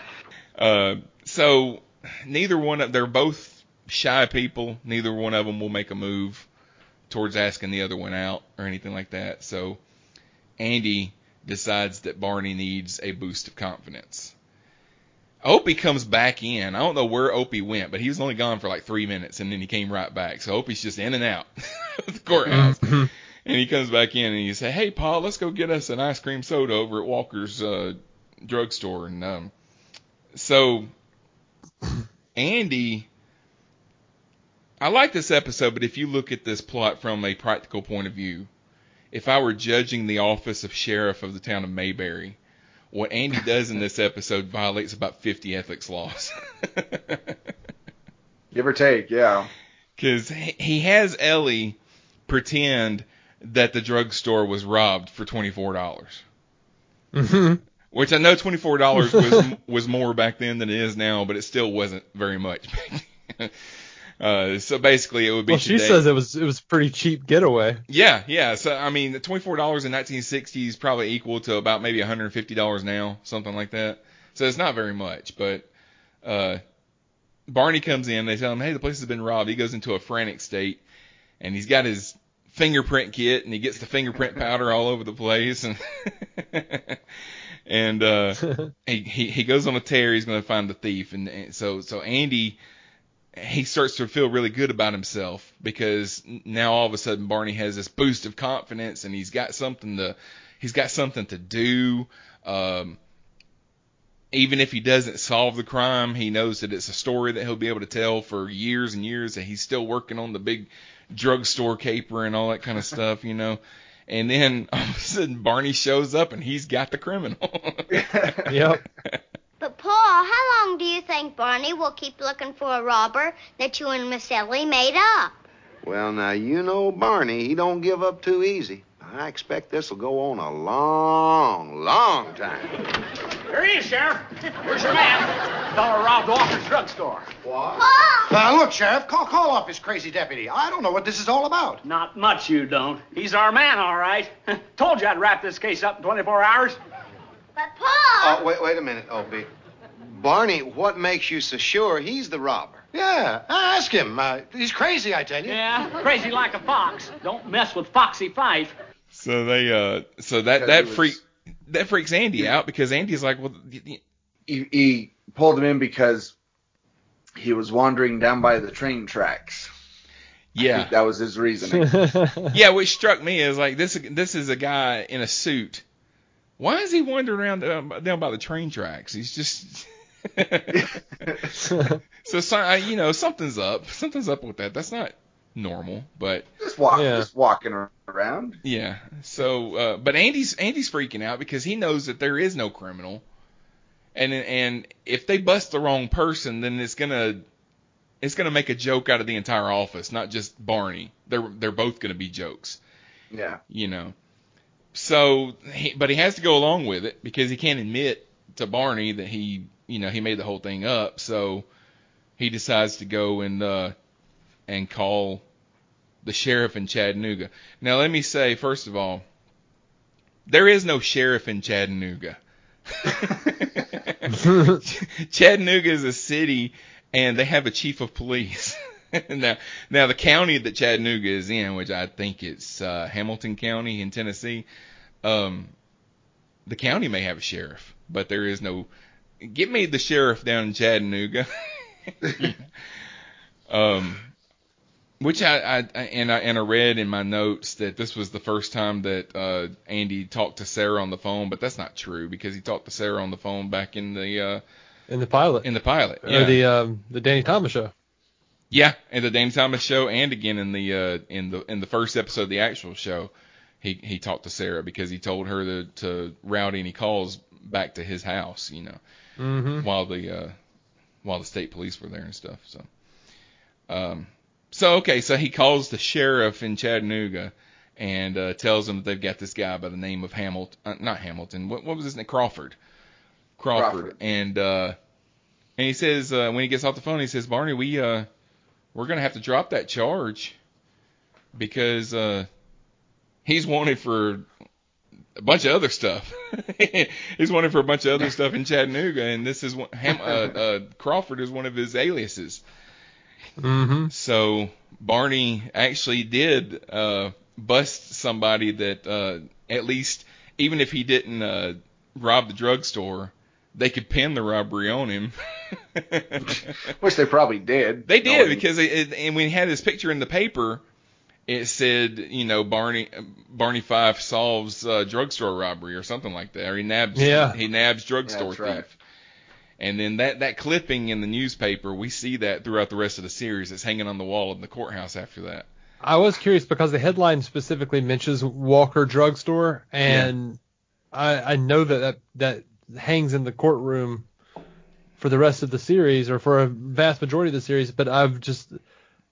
Uh, 0.59 0.97
so 1.25 1.81
neither 2.27 2.57
one 2.59 2.81
of 2.81 2.93
they're 2.93 3.07
both 3.07 3.63
shy 3.87 4.27
people. 4.27 4.79
Neither 4.85 5.13
one 5.13 5.35
of 5.35 5.47
them 5.47 5.61
will 5.61 5.69
make 5.69 5.91
a 5.91 5.95
move 5.95 6.47
towards 7.09 7.37
asking 7.37 7.71
the 7.71 7.83
other 7.83 7.97
one 7.97 8.15
out 8.15 8.43
or 8.59 8.67
anything 8.67 8.95
like 8.95 9.11
that. 9.11 9.43
So 9.43 9.79
Andy 10.59 11.13
decides 11.47 12.01
that 12.01 12.21
Barney 12.21 12.55
needs 12.55 13.01
a 13.03 13.13
boost 13.13 13.49
of 13.49 13.57
confidence. 13.57 14.35
Opie 15.43 15.75
comes 15.75 16.05
back 16.05 16.43
in. 16.43 16.75
I 16.75 16.79
don't 16.81 16.95
know 16.95 17.07
where 17.07 17.33
Opie 17.33 17.63
went, 17.63 17.91
but 17.91 18.01
he 18.01 18.09
was 18.09 18.21
only 18.21 18.35
gone 18.35 18.61
for 18.61 18.69
like 18.69 18.85
three 18.85 19.07
minutes 19.07 19.41
and 19.41 19.51
then 19.51 19.61
he 19.61 19.67
came 19.67 19.91
right 19.91 20.13
back. 20.13 20.43
So 20.43 20.53
Opie's 20.55 20.83
just 20.83 20.99
in 20.99 21.15
and 21.15 21.25
out 21.25 21.47
of 22.07 22.13
the 22.15 22.21
courthouse. 22.21 22.79
Mhm. 22.79 23.11
And 23.47 23.57
he 23.57 23.67
comes 23.67 23.91
back 23.91 24.15
in 24.15 24.27
and 24.27 24.37
he 24.39 24.53
says, 24.53 24.75
"Hey, 24.75 24.91
Pa, 24.91 25.17
let's 25.17 25.39
go 25.39 25.51
get 25.51 25.71
us 25.71 25.89
an 25.89 25.99
ice 25.99 26.21
cream 26.21 26.43
soda 26.43 26.75
over 26.75 27.01
at 27.01 27.07
Walker's 27.07 27.63
uh, 27.63 27.95
drugstore." 28.45 29.07
And 29.07 29.25
um, 29.25 29.53
so 30.35 30.85
Andy, 32.37 33.09
I 34.81 34.89
like 34.89 35.13
this 35.13 35.31
episode, 35.31 35.75
but 35.75 35.85
if 35.85 35.99
you 35.99 36.07
look 36.07 36.33
at 36.33 36.45
this 36.45 36.61
plot 36.61 37.01
from 37.01 37.25
a 37.25 37.35
practical 37.35 37.83
point 37.83 38.07
of 38.07 38.15
view, 38.15 38.47
if 39.13 39.29
I 39.29 39.41
were 39.41 39.53
judging 39.53 40.07
the 40.07 40.21
office 40.21 40.65
of 40.65 40.73
sheriff 40.73 41.23
of 41.23 41.35
the 41.35 41.41
town 41.41 41.65
of 41.65 41.71
Mayberry, 41.71 42.37
what 42.91 43.13
Andy 43.13 43.39
does 43.45 43.71
in 43.71 43.79
this 43.79 43.99
episode 43.99 44.47
violates 44.47 44.93
about 44.93 45.23
50 45.23 45.55
ethics 45.55 45.91
laws. 45.91 46.33
Give 48.55 48.67
or 48.67 48.73
take, 48.73 49.11
yeah. 49.11 49.47
Because 49.95 50.29
he 50.29 50.81
has 50.81 51.17
Ellie 51.19 51.79
pretend 52.27 53.05
that 53.43 53.73
the 53.73 53.81
drugstore 53.81 54.47
was 54.47 54.65
robbed 54.65 55.11
for 55.11 55.25
$24. 55.25 56.07
Mhm. 57.13 57.61
Which 57.91 58.13
I 58.13 58.19
know 58.19 58.37
twenty 58.37 58.57
four 58.57 58.79
dollars 58.79 59.13
was 59.13 59.45
was 59.67 59.89
more 59.89 60.15
back 60.15 60.39
then 60.39 60.59
than 60.59 60.71
it 60.71 60.77
is 60.77 60.97
now, 60.97 61.25
but 61.25 61.37
it 61.37 61.43
still 61.43 61.71
wasn't 61.71 62.05
very 62.15 62.39
much. 62.39 62.69
uh, 64.21 64.59
so 64.61 64.79
basically, 64.79 65.27
it 65.27 65.33
would 65.33 65.47
be. 65.47 65.55
Well, 65.55 65.59
she 65.59 65.73
today- 65.73 65.89
says 65.89 66.07
it 66.07 66.13
was 66.13 66.37
it 66.37 66.45
was 66.45 66.61
pretty 66.61 66.91
cheap 66.91 67.27
getaway. 67.27 67.79
Yeah, 67.89 68.23
yeah. 68.29 68.55
So 68.55 68.77
I 68.77 68.91
mean, 68.91 69.19
twenty 69.21 69.43
four 69.43 69.57
dollars 69.57 69.85
in 69.85 69.91
nineteen 69.91 70.23
sixty 70.23 70.69
is 70.69 70.77
probably 70.77 71.11
equal 71.11 71.41
to 71.41 71.57
about 71.57 71.83
maybe 71.83 71.99
one 71.99 72.07
hundred 72.07 72.25
and 72.27 72.33
fifty 72.33 72.55
dollars 72.55 72.85
now, 72.85 73.19
something 73.25 73.55
like 73.55 73.71
that. 73.71 74.05
So 74.35 74.45
it's 74.45 74.59
not 74.59 74.77
very 74.77 74.95
much, 74.95 75.37
but 75.37 75.69
uh, 76.25 76.59
Barney 77.49 77.81
comes 77.81 78.07
in. 78.07 78.25
They 78.25 78.37
tell 78.37 78.53
him, 78.53 78.61
"Hey, 78.61 78.73
the 78.73 78.79
place 78.79 79.01
has 79.01 79.09
been 79.09 79.21
robbed." 79.21 79.51
He 79.51 79.57
goes 79.57 79.75
into 79.75 79.95
a 79.95 79.99
frantic 79.99 80.41
state, 80.41 80.81
and 81.41 81.57
he's 81.57 81.67
got 81.67 81.87
his 81.87 82.17
fingerprint 82.53 83.13
kit, 83.15 83.45
and 83.45 83.53
he 83.53 83.59
gets 83.59 83.79
the 83.79 83.87
fingerprint 83.87 84.37
powder 84.37 84.71
all 84.71 84.87
over 84.87 85.03
the 85.03 85.13
place, 85.13 85.65
and 85.65 85.77
and 87.71 88.03
uh, 88.03 88.35
he, 88.87 89.01
he 89.01 89.31
he 89.31 89.45
goes 89.45 89.67
on 89.67 89.77
a 89.77 89.81
tear. 89.81 90.13
He's 90.13 90.27
going 90.27 90.43
to 90.43 90.47
find 90.47 90.69
the 90.69 90.75
thief, 90.75 91.15
and, 91.15 91.29
and 91.29 91.55
so 91.55 91.81
so 91.81 92.03
Andy 92.03 92.59
he 93.39 93.63
starts 93.63 93.97
to 93.97 94.09
feel 94.09 94.29
really 94.29 94.51
good 94.51 94.71
about 94.71 94.93
himself 94.93 95.53
because 95.63 96.23
now 96.45 96.73
all 96.73 96.87
of 96.87 96.93
a 96.93 96.99
sudden 96.99 97.27
Barney 97.27 97.53
has 97.53 97.77
this 97.77 97.89
boost 97.89 98.27
of 98.27 98.37
confidence, 98.37 99.05
and 99.05 99.15
he's 99.15 99.31
got 99.31 99.55
something 99.55 99.97
to 99.99 100.17
he's 100.59 100.73
got 100.73 100.91
something 100.91 101.27
to 101.27 101.39
do. 101.39 102.07
Um, 102.45 102.99
even 104.33 104.61
if 104.61 104.71
he 104.71 104.81
doesn't 104.81 105.19
solve 105.19 105.57
the 105.57 105.65
crime, 105.65 106.15
he 106.15 106.31
knows 106.31 106.61
that 106.61 106.73
it's 106.73 106.89
a 106.89 106.93
story 106.93 107.33
that 107.33 107.43
he'll 107.45 107.57
be 107.57 107.69
able 107.69 107.81
to 107.81 107.87
tell 107.87 108.23
for 108.23 108.49
years 108.49 108.95
and 108.95 109.05
years. 109.05 109.37
That 109.37 109.43
he's 109.43 109.61
still 109.61 109.87
working 109.87 110.19
on 110.19 110.33
the 110.33 110.39
big 110.39 110.69
drugstore 111.15 111.77
caper 111.77 112.25
and 112.25 112.35
all 112.35 112.51
that 112.51 112.63
kind 112.63 112.79
of 112.79 112.85
stuff, 112.85 113.25
you 113.25 113.35
know. 113.35 113.59
And 114.11 114.29
then 114.29 114.69
all 114.73 114.83
of 114.83 114.97
a 114.97 115.01
sudden 115.01 115.43
Barney 115.43 115.73
shows 115.73 116.15
up 116.15 116.35
and 116.35 116.45
he's 116.45 116.67
got 116.67 116.91
the 116.91 116.99
criminal. 116.99 117.39
Yep. 118.51 118.89
But 119.61 119.79
Pa, 119.79 119.89
how 119.89 120.69
long 120.69 120.79
do 120.79 120.85
you 120.85 121.03
think 121.03 121.37
Barney 121.37 121.73
will 121.73 121.93
keep 121.93 122.19
looking 122.21 122.53
for 122.55 122.67
a 122.67 122.83
robber 122.83 123.35
that 123.59 123.79
you 123.79 123.89
and 123.89 124.09
Miss 124.11 124.31
Ellie 124.31 124.65
made 124.65 124.97
up? 124.97 125.33
Well, 125.85 126.13
now, 126.13 126.31
you 126.31 126.63
know 126.63 126.91
Barney, 126.91 127.47
he 127.47 127.55
don't 127.55 127.81
give 127.81 128.03
up 128.03 128.23
too 128.23 128.43
easy. 128.43 128.85
I 129.13 129.29
expect 129.29 129.71
this 129.71 129.91
will 129.91 129.97
go 129.97 130.21
on 130.21 130.39
a 130.39 130.51
long, 130.51 131.83
long 131.83 132.33
time. 132.35 132.67
Here 133.47 133.65
he 133.65 133.79
is, 133.79 133.85
Sheriff. 133.85 134.19
Where's 134.65 134.83
your 134.83 134.95
man? 134.95 135.75
Fellow 135.75 136.05
robbed 136.05 136.29
Walker's 136.29 136.65
drugstore. 136.67 137.23
Pa! 137.45 138.29
Uh, 138.31 138.57
look, 138.57 138.71
Sheriff, 138.71 139.09
call, 139.09 139.27
call 139.27 139.51
off 139.51 139.67
this 139.67 139.79
crazy 139.79 140.11
deputy. 140.11 140.49
I 140.49 140.71
don't 140.71 140.83
know 140.83 140.93
what 140.93 141.05
this 141.05 141.21
is 141.21 141.29
all 141.29 141.47
about. 141.47 141.85
Not 141.85 142.17
much 142.17 142.49
you 142.49 142.67
don't. 142.67 143.01
He's 143.15 143.35
our 143.35 143.51
man, 143.51 143.79
all 143.79 143.97
right. 143.97 144.31
Told 144.77 145.01
you 145.01 145.09
I'd 145.09 145.19
wrap 145.19 145.43
this 145.43 145.59
case 145.59 145.83
up 145.83 145.97
in 145.99 146.03
24 146.05 146.43
hours. 146.43 146.77
But 147.55 147.77
Pa! 147.77 148.39
Oh, 148.41 148.45
wait, 148.45 148.63
wait 148.63 148.79
a 148.79 148.81
minute, 148.81 149.07
Opie. 149.11 149.47
Barney, 150.23 150.63
what 150.63 150.99
makes 150.99 151.31
you 151.31 151.41
so 151.41 151.57
sure 151.57 151.99
he's 151.99 152.31
the 152.31 152.39
robber? 152.39 152.79
Yeah, 152.93 153.43
ask 153.49 153.91
him. 153.91 154.19
Uh, 154.19 154.41
he's 154.53 154.73
crazy, 154.73 155.15
I 155.15 155.25
tell 155.25 155.45
you. 155.45 155.53
Yeah, 155.53 155.89
crazy 156.03 156.31
like 156.31 156.55
a 156.55 156.61
fox. 156.61 157.11
Don't 157.23 157.49
mess 157.49 157.75
with 157.75 157.89
Foxy 157.89 158.29
Fife. 158.29 158.75
So 159.21 159.45
they 159.45 159.71
uh 159.73 160.03
so 160.21 160.43
that 160.43 160.67
that 160.67 160.85
he 160.85 160.89
was- 160.89 160.97
freak 160.97 161.15
that 161.69 161.89
freaks 161.89 162.13
Andy 162.13 162.49
out 162.49 162.67
because 162.67 162.91
Andy's 162.93 163.23
like, 163.23 163.39
well, 163.39 163.53
y- 163.71 163.83
y- 163.87 164.01
He, 164.47 164.67
he 164.73 165.15
pulled 165.35 165.59
him 165.59 165.65
in 165.65 165.79
because 165.79 166.35
he 167.37 167.53
was 167.53 167.71
wandering 167.71 168.19
down 168.19 168.41
by 168.41 168.59
the 168.59 168.71
train 168.71 169.07
tracks. 169.07 169.69
I 170.57 170.63
yeah, 170.63 170.79
think 170.79 170.91
that 170.93 171.03
was 171.03 171.19
his 171.19 171.39
reasoning. 171.39 171.89
yeah. 172.55 172.71
Which 172.71 172.93
struck 172.93 173.23
me 173.23 173.41
as 173.43 173.57
like 173.59 173.77
this 173.77 173.95
this 173.95 174.35
is 174.35 174.49
a 174.49 174.57
guy 174.57 175.03
in 175.09 175.21
a 175.21 175.27
suit. 175.27 175.83
Why 176.57 176.79
is 176.79 176.93
he 176.93 177.03
wandering 177.03 177.41
around 177.41 177.61
down, 177.61 178.03
down 178.03 178.21
by 178.21 178.31
the 178.31 178.39
train 178.39 178.71
tracks? 178.71 179.13
He's 179.13 179.35
just 179.35 179.87
so, 181.53 182.01
so 182.41 182.73
you 182.75 182.97
know 182.97 183.13
something's 183.13 183.59
up. 183.59 183.87
Something's 183.91 184.29
up 184.29 184.43
with 184.45 184.59
that. 184.59 184.75
That's 184.75 184.93
not 184.93 185.13
normal, 185.55 186.05
but 186.19 186.45
just 186.61 186.79
walk, 186.79 187.01
Yeah. 187.01 187.17
just 187.17 187.35
walking 187.35 187.73
around. 188.09 188.59
Yeah. 188.63 188.99
So, 189.23 189.75
uh, 189.77 189.97
but 189.97 190.17
Andy's 190.17 190.55
Andy's 190.55 190.91
freaking 190.91 191.23
out 191.23 191.39
because 191.39 191.65
he 191.65 191.77
knows 191.77 192.07
that 192.07 192.19
there 192.21 192.39
is 192.39 192.57
no 192.57 192.71
criminal, 192.71 193.23
and 194.15 194.33
and 194.33 194.87
if 195.07 195.27
they 195.27 195.39
bust 195.39 195.73
the 195.73 195.81
wrong 195.81 196.09
person, 196.09 196.61
then 196.61 196.79
it's 196.81 196.95
gonna 196.95 197.41
it's 198.23 198.35
gonna 198.35 198.51
make 198.51 198.69
a 198.69 198.75
joke 198.75 199.09
out 199.09 199.21
of 199.21 199.27
the 199.27 199.37
entire 199.37 199.71
office, 199.71 200.13
not 200.13 200.31
just 200.31 200.55
Barney. 200.65 201.11
They're 201.29 201.49
they're 201.59 201.73
both 201.73 202.01
gonna 202.01 202.15
be 202.15 202.29
jokes, 202.29 202.81
Yeah. 203.31 203.59
you 203.69 203.89
know. 203.89 204.13
So, 204.93 205.55
he, 205.73 205.95
but 205.95 206.11
he 206.11 206.17
has 206.17 206.35
to 206.35 206.41
go 206.41 206.57
along 206.57 206.87
with 206.87 207.05
it 207.05 207.23
because 207.23 207.49
he 207.49 207.57
can't 207.57 207.79
admit 207.79 208.27
to 208.57 208.67
Barney 208.67 209.13
that 209.13 209.27
he 209.29 209.67
you 209.87 209.99
know 210.01 210.11
he 210.11 210.21
made 210.21 210.39
the 210.39 210.43
whole 210.45 210.59
thing 210.59 210.85
up. 210.85 211.21
So 211.21 211.65
he 212.37 212.51
decides 212.51 212.97
to 212.99 213.05
go 213.05 213.41
and 213.41 213.63
uh, 213.63 213.91
and 214.71 214.89
call 214.89 215.43
the 216.23 216.33
sheriff 216.33 216.77
in 216.77 216.87
Chattanooga. 216.87 217.51
Now, 217.81 217.99
let 217.99 218.09
me 218.09 218.23
say, 218.23 218.55
first 218.55 218.87
of 218.87 218.95
all, 218.95 219.25
there 220.47 220.69
is 220.69 220.85
no 220.85 221.01
sheriff 221.01 221.49
in 221.49 221.61
Chattanooga. 221.61 222.39
Chattanooga 225.33 225.91
is 225.91 226.05
a 226.05 226.13
city, 226.13 226.73
and 227.13 227.37
they 227.37 227.45
have 227.45 227.67
a 227.67 227.73
chief 227.73 228.01
of 228.01 228.15
police. 228.15 228.77
now, 229.29 229.57
now 229.91 230.07
the 230.07 230.15
county 230.15 230.59
that 230.59 230.77
Chattanooga 230.77 231.29
is 231.29 231.51
in, 231.51 231.75
which 231.75 231.91
I 231.91 232.07
think 232.07 232.45
it's 232.45 232.81
uh, 232.81 233.09
Hamilton 233.13 233.57
County 233.57 234.01
in 234.01 234.13
Tennessee, 234.13 234.67
um, 235.25 235.69
the 236.69 236.77
county 236.77 237.09
may 237.09 237.23
have 237.23 237.39
a 237.39 237.43
sheriff, 237.43 237.97
but 238.09 238.29
there 238.29 238.47
is 238.47 238.63
no. 238.63 238.87
Get 239.53 239.69
me 239.69 239.87
the 239.87 239.99
sheriff 239.99 240.45
down 240.45 240.69
in 240.69 240.75
Chattanooga. 240.75 241.49
um, 243.71 244.17
which 245.21 245.43
I, 245.43 245.59
I 245.59 246.01
and 246.01 246.33
I 246.33 246.39
and 246.39 246.57
I 246.59 246.63
read 246.63 246.99
in 246.99 247.09
my 247.09 247.23
notes 247.23 247.75
that 247.75 247.97
this 247.97 248.17
was 248.17 248.31
the 248.31 248.41
first 248.41 248.73
time 248.73 249.03
that 249.03 249.37
uh, 249.37 249.69
Andy 249.87 250.25
talked 250.25 250.59
to 250.59 250.65
Sarah 250.65 251.03
on 251.03 251.11
the 251.11 251.19
phone, 251.19 251.51
but 251.51 251.61
that's 251.61 251.79
not 251.79 251.95
true 251.95 252.29
because 252.29 252.55
he 252.55 252.61
talked 252.61 252.87
to 252.87 252.91
Sarah 252.91 253.23
on 253.23 253.31
the 253.31 253.37
phone 253.37 253.69
back 253.69 253.97
in 253.97 254.15
the 254.15 254.41
uh, 254.41 254.61
in 255.09 255.21
the 255.21 255.27
pilot. 255.27 255.65
in 255.67 255.75
the 255.75 255.81
pilot. 255.81 256.21
Or 256.25 256.31
Yeah, 256.31 256.45
the 256.45 256.65
um, 256.65 257.05
the 257.11 257.21
Danny 257.21 257.43
Thomas 257.43 257.73
show. 257.73 257.93
yeah, 258.71 258.95
in 259.13 259.23
the 259.23 259.31
Danny 259.31 259.51
Thomas 259.51 259.83
show, 259.83 260.09
and 260.09 260.33
again 260.33 260.59
in 260.59 260.73
the 260.73 260.95
uh, 260.95 261.19
in 261.29 261.51
the 261.51 261.65
in 261.71 261.81
the 261.81 261.87
first 261.87 262.17
episode 262.17 262.43
of 262.43 262.49
the 262.49 262.61
actual 262.61 262.95
show, 262.95 263.31
he 263.81 264.01
he 264.03 264.19
talked 264.19 264.45
to 264.45 264.51
Sarah 264.51 264.83
because 264.83 265.11
he 265.11 265.19
told 265.19 265.49
her 265.49 265.65
to 265.65 265.85
to 265.97 266.37
route 266.43 266.75
any 266.75 266.93
calls 266.93 267.37
back 267.63 267.97
to 267.97 268.03
his 268.05 268.23
house, 268.23 268.71
you 268.71 268.85
know, 268.85 268.97
Mm-hmm. 269.39 269.85
while 269.85 270.07
the 270.07 270.31
uh, 270.45 270.49
while 271.25 271.39
the 271.41 271.45
state 271.45 271.73
police 271.73 272.01
were 272.01 272.09
there 272.09 272.23
and 272.23 272.35
stuff. 272.35 272.59
So, 272.65 272.83
um, 273.91 274.27
so 274.71 274.95
okay, 274.97 275.21
so 275.21 275.37
he 275.37 275.51
calls 275.51 275.89
the 275.89 275.99
sheriff 275.99 276.63
in 276.63 276.77
Chattanooga 276.77 277.53
and 277.97 278.39
uh, 278.39 278.55
tells 278.55 278.89
him 278.89 278.97
that 278.97 279.05
they've 279.05 279.21
got 279.21 279.39
this 279.39 279.55
guy 279.55 279.77
by 279.77 279.89
the 279.89 279.97
name 279.97 280.25
of 280.25 280.33
Hamilton, 280.33 280.79
uh, 280.85 280.95
not 281.01 281.19
Hamilton. 281.19 281.69
What 281.69 281.85
what 281.85 281.97
was 281.97 282.05
his 282.05 282.17
name? 282.17 282.27
Crawford. 282.27 282.75
Crawford. 283.59 284.01
Crawford. 284.01 284.17
And 284.21 284.59
uh, 284.59 284.95
and 285.77 285.87
he 285.87 285.93
says 285.93 286.33
uh, 286.33 286.51
when 286.53 286.63
he 286.63 286.69
gets 286.69 286.85
off 286.85 286.95
the 286.95 287.01
phone, 287.01 287.21
he 287.21 287.27
says, 287.27 287.47
Barney, 287.47 287.73
we 287.73 288.01
uh 288.01 288.25
we're 288.95 289.07
gonna 289.07 289.21
have 289.21 289.35
to 289.35 289.41
drop 289.41 289.71
that 289.71 289.89
charge 289.89 290.55
because 291.57 292.15
uh 292.15 292.47
he's 293.45 293.67
wanted 293.67 293.99
for 293.99 294.41
a 295.37 295.43
bunch 295.43 295.65
of 295.65 295.73
other 295.73 295.89
stuff. 295.89 296.33
he's 297.39 297.53
wanted 297.53 297.73
for 297.73 297.81
a 297.81 297.85
bunch 297.85 298.05
of 298.05 298.13
other 298.13 298.31
stuff 298.37 298.55
in 298.55 298.65
Chattanooga, 298.65 299.23
and 299.25 299.47
this 299.47 299.63
is 299.63 299.75
one. 299.75 299.91
Ham, 299.93 300.19
uh, 300.21 300.25
uh, 300.25 300.81
Crawford 300.99 301.41
is 301.41 301.51
one 301.51 301.67
of 301.67 301.75
his 301.75 301.97
aliases. 301.97 302.63
Mm-hmm. 303.59 304.09
So 304.09 304.71
Barney 305.01 305.63
actually 305.75 306.23
did 306.25 306.85
uh, 306.91 307.31
bust 307.57 308.15
somebody 308.15 308.73
that 308.73 309.07
uh, 309.07 309.39
at 309.69 309.85
least, 309.85 310.25
even 310.59 310.81
if 310.81 310.93
he 310.93 311.05
didn't 311.05 311.43
uh, 311.43 311.75
rob 312.17 312.49
the 312.49 312.55
drugstore, 312.55 313.33
they 313.75 313.91
could 313.91 314.09
pin 314.09 314.35
the 314.35 314.43
robbery 314.43 314.91
on 314.91 315.09
him. 315.09 315.33
Which 317.01 317.17
they 317.17 317.25
probably 317.27 317.59
did. 317.59 318.07
They 318.09 318.21
did 318.21 318.39
knowing- 318.39 318.49
because 318.49 318.79
it, 318.79 318.93
it, 318.93 319.13
and 319.15 319.37
when 319.37 319.47
he 319.49 319.55
had 319.55 319.69
his 319.69 319.81
picture 319.81 320.11
in 320.11 320.19
the 320.19 320.27
paper, 320.27 320.81
it 321.47 321.67
said, 321.67 322.19
you 322.19 322.45
know, 322.45 322.63
Barney 322.65 323.09
Barney 323.49 323.81
Fife 323.81 324.21
solves 324.21 324.87
uh, 324.87 325.05
drugstore 325.05 325.57
robbery 325.57 325.97
or 325.97 326.03
something 326.03 326.33
like 326.33 326.53
that, 326.53 326.69
or 326.69 326.77
he 326.77 326.83
nabs 326.85 327.21
Yeah. 327.21 327.53
he 327.53 327.69
nabs 327.69 328.05
drugstore 328.05 328.51
That's 328.51 328.61
right. 328.61 328.85
And 329.81 329.99
then 329.99 330.19
that 330.19 330.41
that 330.41 330.59
clipping 330.59 331.09
in 331.09 331.21
the 331.21 331.27
newspaper, 331.27 331.93
we 331.95 332.11
see 332.11 332.37
that 332.39 332.65
throughout 332.65 332.91
the 332.91 332.97
rest 332.97 333.19
of 333.19 333.25
the 333.25 333.31
series. 333.31 333.73
It's 333.73 333.83
hanging 333.83 334.07
on 334.07 334.19
the 334.19 334.25
wall 334.25 334.53
in 334.53 334.61
the 334.61 334.69
courthouse 334.69 335.17
after 335.17 335.43
that. 335.43 335.67
I 336.01 336.17
was 336.17 336.37
curious 336.37 336.65
because 336.65 336.93
the 336.93 336.99
headline 336.99 337.43
specifically 337.43 338.01
mentions 338.01 338.45
Walker 338.45 339.05
Drugstore, 339.05 339.85
and 339.93 340.59
I, 341.13 341.53
I 341.53 341.57
know 341.57 341.85
that, 341.85 341.99
that 341.99 342.19
that 342.37 342.99
hangs 342.99 343.35
in 343.35 343.45
the 343.45 343.53
courtroom 343.53 344.27
for 345.15 345.29
the 345.29 345.39
rest 345.39 345.63
of 345.63 345.71
the 345.71 345.79
series 345.79 346.31
or 346.31 346.39
for 346.39 346.61
a 346.61 346.67
vast 346.67 347.21
majority 347.21 347.49
of 347.49 347.55
the 347.55 347.61
series. 347.61 347.91
But 347.91 348.09
I've 348.09 348.41
just 348.41 348.73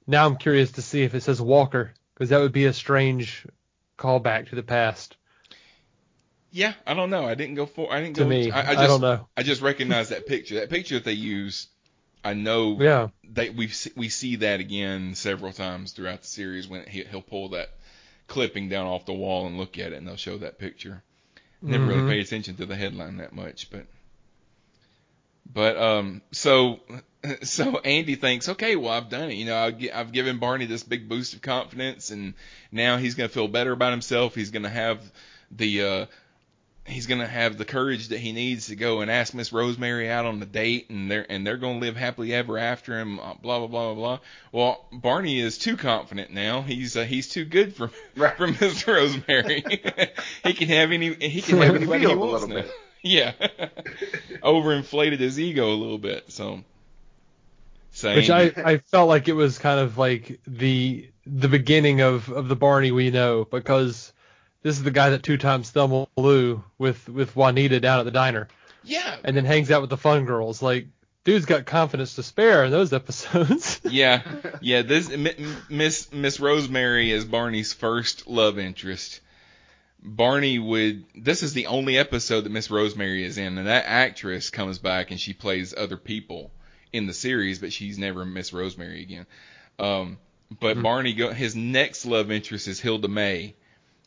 now 0.07 0.27
I'm 0.27 0.37
curious 0.37 0.73
to 0.73 0.83
see 0.83 1.03
if 1.03 1.15
it 1.15 1.23
says 1.23 1.41
Walker 1.41 1.93
because 2.15 2.31
that 2.31 2.41
would 2.41 2.53
be 2.53 2.65
a 2.65 2.73
strange 2.73 3.47
callback 3.99 4.49
to 4.49 4.55
the 4.55 4.63
past 4.63 5.17
Yeah, 6.51 6.75
I 6.87 6.95
don't 6.95 7.11
know. 7.11 7.27
I 7.27 7.35
didn't 7.35 7.57
go 7.57 7.67
for. 7.67 7.93
I 7.93 8.01
didn't 8.01 8.17
to 8.17 8.25
go. 8.25 8.29
me. 8.29 8.51
I, 8.51 8.73
I, 8.73 8.75
I 8.75 8.75
just 8.75 8.89
don't 8.89 9.01
know. 9.01 9.29
I 9.37 9.43
just 9.43 9.61
recognize 9.63 10.09
that 10.11 10.27
picture. 10.27 10.57
That 10.57 10.71
picture 10.71 10.95
that 10.97 11.05
they 11.05 11.13
use. 11.13 11.69
I 12.25 12.35
know 12.35 12.83
Yeah. 12.83 13.09
they 13.25 13.51
we 13.51 13.71
we 13.97 14.09
see 14.09 14.37
that 14.37 14.61
again 14.61 15.15
several 15.15 15.53
times 15.53 15.93
throughout 15.93 16.23
the 16.23 16.27
series 16.27 16.67
when 16.69 16.85
he, 16.87 17.05
he'll 17.05 17.23
pull 17.23 17.51
that 17.51 17.71
clipping 18.27 18.69
down 18.69 18.87
off 18.87 19.07
the 19.07 19.13
wall 19.13 19.47
and 19.47 19.57
look 19.59 19.79
at 19.79 19.93
it 19.93 19.97
and 19.97 20.07
they'll 20.07 20.17
show 20.17 20.39
that 20.39 20.59
picture. 20.59 21.03
Never 21.67 21.85
Mhm. 21.85 21.89
really 21.89 22.03
paid 22.03 22.21
attention 22.27 22.57
to 22.57 22.67
the 22.67 22.77
headline 22.77 23.19
that 23.19 23.33
much, 23.35 23.71
but 23.71 23.87
but 25.53 25.77
um 25.77 26.23
so 26.33 26.81
so 27.43 27.79
Andy 27.79 28.15
thinks, 28.15 28.49
okay, 28.49 28.77
well 28.77 28.93
I've 28.93 29.09
done 29.09 29.31
it. 29.31 29.35
You 29.35 29.47
know, 29.47 29.57
I've, 29.57 29.77
I've 29.95 30.13
given 30.13 30.39
Barney 30.39 30.67
this 30.67 30.83
big 30.83 31.09
boost 31.09 31.35
of 31.35 31.43
confidence, 31.43 32.11
and 32.11 32.35
now 32.71 32.97
he's 32.97 33.15
gonna 33.15 33.29
feel 33.29 33.49
better 33.49 33.73
about 33.73 33.93
himself. 33.93 34.35
He's 34.35 34.51
gonna 34.51 34.69
have 34.69 35.01
the 35.51 35.83
uh 35.83 36.07
he's 36.89 37.07
gonna 37.07 37.27
have 37.27 37.57
the 37.59 37.65
courage 37.65 38.09
that 38.09 38.19
he 38.19 38.33
needs 38.33 38.67
to 38.69 38.77
go 38.77 39.01
and 39.01 39.11
ask 39.11 39.35
Miss 39.35 39.53
Rosemary 39.53 40.11
out 40.11 40.25
on 40.27 40.41
the 40.41 40.47
date, 40.47 40.91
and 40.91 41.11
they're 41.11 41.27
and 41.31 41.47
they're 41.47 41.57
gonna 41.57 41.79
live 41.79 41.97
happily 41.97 42.35
ever 42.35 42.59
after 42.59 42.99
him. 42.99 43.21
uh, 43.21 43.35
Blah 43.35 43.59
blah 43.61 43.67
blah 43.69 43.95
blah 43.95 43.95
blah. 43.95 44.19
Well, 44.53 44.87
Barney 44.93 45.39
is 45.39 45.59
too 45.59 45.77
confident 45.77 46.33
now. 46.33 46.63
He's 46.63 46.97
uh, 46.97 47.05
he's 47.05 47.29
too 47.29 47.45
good 47.45 47.75
for 47.77 47.91
Right. 48.17 48.37
for 48.37 48.47
Miss 48.49 48.87
Rosemary. 48.87 49.63
he 50.45 50.53
can 50.55 50.69
have 50.69 50.91
any 50.93 51.15
he 51.15 51.41
can 51.43 51.59
have 51.59 51.77
anybody 51.77 52.01
he 52.01 52.07
Revealed 52.07 52.13
a 52.13 52.17
wants 52.19 52.33
little 52.47 52.49
now. 52.57 52.63
bit. 52.63 52.71
Yeah, 53.01 53.33
overinflated 54.43 55.21
his 55.21 55.39
ego 55.39 55.69
a 55.73 55.75
little 55.77 55.99
bit. 55.99 56.31
So, 56.33 56.63
saying 57.93 58.17
Which 58.17 58.31
I, 58.31 58.53
I 58.57 58.79
felt 58.79 59.09
like 59.09 59.29
it 59.29 59.35
was 59.35 59.59
kind 59.59 59.81
of 59.81 59.99
like 59.99 60.41
the 60.47 61.09
the 61.27 61.49
beginning 61.49 62.01
of, 62.01 62.29
of 62.31 62.49
the 62.49 62.57
Barney 62.57 62.91
we 62.91 63.11
know 63.11 63.45
because 63.45 64.13
this 64.63 64.77
is 64.77 64.83
the 64.83 64.91
guy 64.91 65.11
that 65.11 65.23
two 65.23 65.39
times 65.39 65.71
Thelma 65.71 66.07
Lou 66.17 66.63
with 66.79 67.09
with 67.09 67.35
Juanita 67.37 67.81
down 67.81 68.01
at 68.01 68.05
the 68.05 68.11
diner 68.11 68.49
yeah 68.85 69.17
and 69.25 69.37
then 69.37 69.45
hangs 69.45 69.71
out 69.71 69.81
with 69.81 69.91
the 69.91 69.97
fun 69.97 70.25
girls. 70.25 70.63
Like 70.63 70.87
dude's 71.25 71.45
got 71.47 71.67
confidence 71.67 72.15
to 72.15 72.23
spare 72.23 72.65
in 72.65 72.71
those 72.71 72.93
episodes. 72.93 73.81
yeah 73.85 74.23
yeah 74.61 74.83
this 74.83 75.11
M- 75.11 75.27
M- 75.27 75.57
Miss 75.69 76.13
Miss 76.13 76.41
Rosemary 76.41 77.11
is 77.11 77.25
Barney's 77.25 77.73
first 77.73 78.27
love 78.27 78.59
interest. 78.59 79.21
Barney 80.03 80.59
would. 80.61 81.05
This 81.15 81.43
is 81.43 81.55
the 81.55 81.67
only 81.67 81.99
episode 81.99 82.43
that 82.43 82.51
Miss 82.53 82.71
Rosemary 82.71 83.25
is 83.25 83.37
in, 83.37 83.59
and 83.59 83.67
that 83.67 83.85
actress 83.87 84.49
comes 84.49 84.79
back 84.79 85.11
and 85.11 85.19
she 85.19 85.33
plays 85.35 85.75
other 85.77 85.97
people 85.97 86.53
in 86.93 87.07
the 87.07 87.13
series, 87.13 87.59
but 87.59 87.73
she's 87.73 87.99
never 87.99 88.25
Miss 88.25 88.53
Rosemary 88.53 89.03
again. 89.03 89.27
Um, 89.79 90.19
but 90.61 90.77
Mhm. 90.77 90.83
Barney, 90.85 91.13
go, 91.15 91.33
his 91.33 91.57
next 91.57 92.07
love 92.07 92.31
interest 92.31 92.69
is 92.69 92.79
Hilda 92.81 93.09
Mae, 93.09 93.57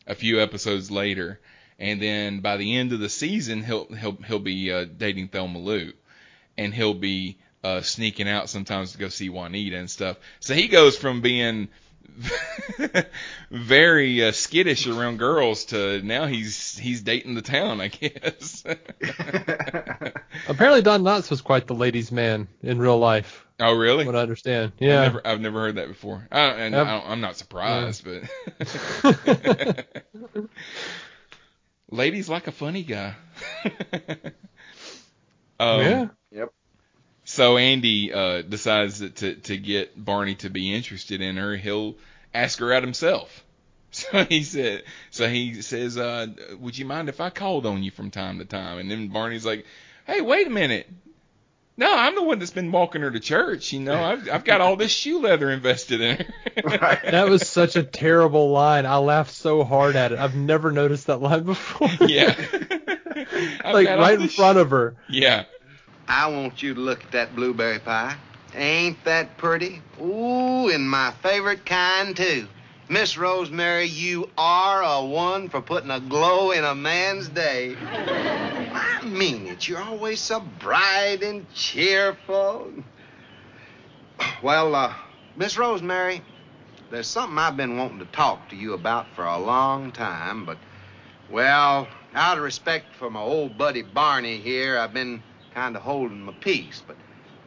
a 0.06 0.14
few 0.14 0.40
episodes 0.40 0.90
later, 0.90 1.40
and 1.78 2.00
then 2.00 2.40
by 2.40 2.56
the 2.56 2.76
end 2.76 2.92
of 2.92 3.00
the 3.00 3.08
season, 3.08 3.62
he'll 3.62 3.86
he'll 3.86 4.16
he'll 4.26 4.38
be 4.38 4.72
uh, 4.72 4.84
dating 4.84 5.28
Thelma 5.28 5.58
Lou, 5.58 5.92
and 6.56 6.74
he'll 6.74 6.94
be 6.94 7.38
uh, 7.64 7.80
sneaking 7.80 8.28
out 8.28 8.48
sometimes 8.48 8.92
to 8.92 8.98
go 8.98 9.08
see 9.08 9.28
Juanita 9.28 9.76
and 9.76 9.90
stuff. 9.90 10.18
So 10.40 10.54
he 10.54 10.68
goes 10.68 10.96
from 10.96 11.20
being 11.20 11.68
very 13.50 14.24
uh, 14.24 14.32
skittish 14.32 14.86
around 14.86 15.18
girls 15.18 15.66
to 15.66 16.00
now 16.02 16.26
he's 16.26 16.76
he's 16.78 17.02
dating 17.02 17.34
the 17.34 17.42
town, 17.42 17.80
I 17.80 17.88
guess. 17.88 18.64
Apparently, 20.48 20.82
Don 20.82 21.02
Knotts 21.02 21.30
was 21.30 21.40
quite 21.42 21.66
the 21.66 21.74
ladies' 21.74 22.12
man 22.12 22.48
in 22.62 22.78
real 22.78 22.98
life. 22.98 23.46
oh, 23.60 23.74
really? 23.74 24.04
What 24.06 24.16
I 24.16 24.20
understand. 24.20 24.72
I've 24.76 24.82
Yeah. 24.86 25.00
never, 25.02 25.26
I've 25.26 25.40
never 25.40 25.60
heard 25.60 25.74
that 25.76 25.88
before. 25.88 26.26
I, 26.30 26.40
and 26.40 26.74
Yep. 26.74 26.86
I 26.86 26.90
don't, 26.90 27.10
I'm 27.10 27.20
not 27.20 27.36
surprised, 27.36 28.04
but 28.04 28.22
ladies 31.90 32.28
like 32.28 32.46
a 32.46 32.52
funny 32.52 32.82
guy. 32.82 33.14
um, 35.60 35.80
yeah. 36.30 36.44
So 37.32 37.56
Andy 37.56 38.12
uh, 38.12 38.42
decides 38.42 38.98
that 38.98 39.16
to 39.16 39.34
to 39.36 39.56
get 39.56 39.92
Barney 39.96 40.34
to 40.36 40.50
be 40.50 40.74
interested 40.74 41.22
in 41.22 41.38
her, 41.38 41.56
he'll 41.56 41.94
ask 42.34 42.58
her 42.58 42.72
out 42.74 42.82
himself. 42.82 43.42
So 43.94 44.24
he 44.24 44.42
said, 44.42 44.84
so 45.10 45.28
he 45.28 45.60
says, 45.60 45.98
uh, 45.98 46.26
"Would 46.60 46.78
you 46.78 46.86
mind 46.86 47.10
if 47.10 47.20
I 47.20 47.28
called 47.28 47.66
on 47.66 47.82
you 47.82 47.90
from 47.90 48.10
time 48.10 48.38
to 48.38 48.46
time?" 48.46 48.78
And 48.78 48.90
then 48.90 49.08
Barney's 49.08 49.44
like, 49.44 49.66
"Hey, 50.06 50.22
wait 50.22 50.46
a 50.46 50.50
minute." 50.50 50.88
No, 51.76 51.94
I'm 51.94 52.14
the 52.14 52.22
one 52.22 52.38
that's 52.38 52.50
been 52.50 52.72
walking 52.72 53.02
her 53.02 53.10
to 53.10 53.20
church. 53.20 53.72
You 53.74 53.80
know, 53.80 54.02
I've 54.02 54.30
I've 54.30 54.44
got 54.44 54.62
all 54.62 54.76
this 54.76 54.90
shoe 54.92 55.20
leather 55.20 55.50
invested 55.50 56.00
in 56.00 56.16
her. 56.16 56.26
Right. 56.64 56.98
That 57.10 57.28
was 57.28 57.46
such 57.48 57.76
a 57.76 57.82
terrible 57.82 58.50
line. 58.50 58.86
I 58.86 58.96
laughed 58.96 59.32
so 59.34 59.62
hard 59.64 59.94
at 59.96 60.12
it. 60.12 60.18
I've 60.18 60.36
never 60.36 60.70
noticed 60.72 61.06
that 61.08 61.20
line 61.20 61.44
before. 61.44 61.88
yeah. 62.00 62.34
Like 63.64 63.88
right 63.88 64.14
in 64.14 64.22
this 64.22 64.34
front 64.34 64.58
of 64.58 64.70
her. 64.70 64.96
Yeah. 65.08 65.44
I 66.14 66.26
want 66.26 66.62
you 66.62 66.74
to 66.74 66.80
look 66.80 67.02
at 67.04 67.12
that 67.12 67.34
blueberry 67.34 67.78
pie. 67.78 68.14
Ain't 68.54 69.02
that 69.04 69.38
pretty? 69.38 69.80
Ooh, 69.98 70.68
and 70.68 70.88
my 70.88 71.10
favorite 71.22 71.64
kind, 71.64 72.14
too. 72.14 72.46
Miss 72.90 73.16
Rosemary, 73.16 73.86
you 73.86 74.28
are 74.36 74.82
a 74.82 75.06
one 75.06 75.48
for 75.48 75.62
putting 75.62 75.90
a 75.90 76.00
glow 76.00 76.50
in 76.50 76.64
a 76.64 76.74
man's 76.74 77.28
day. 77.28 77.74
I 77.80 79.00
mean 79.06 79.46
it. 79.46 79.66
You're 79.66 79.80
always 79.80 80.20
so 80.20 80.40
bright 80.60 81.22
and 81.22 81.50
cheerful. 81.54 82.70
Well, 84.42 84.74
uh, 84.74 84.94
Miss 85.34 85.56
Rosemary, 85.56 86.20
there's 86.90 87.06
something 87.06 87.38
I've 87.38 87.56
been 87.56 87.78
wanting 87.78 88.00
to 88.00 88.12
talk 88.12 88.50
to 88.50 88.56
you 88.56 88.74
about 88.74 89.06
for 89.16 89.24
a 89.24 89.38
long 89.38 89.92
time, 89.92 90.44
but, 90.44 90.58
well, 91.30 91.88
out 92.12 92.36
of 92.36 92.44
respect 92.44 92.94
for 92.96 93.08
my 93.08 93.22
old 93.22 93.56
buddy 93.56 93.80
Barney 93.80 94.36
here, 94.36 94.78
I've 94.78 94.92
been 94.92 95.22
kind 95.54 95.76
of 95.76 95.82
holding 95.82 96.22
my 96.22 96.32
peace. 96.32 96.82
But, 96.86 96.96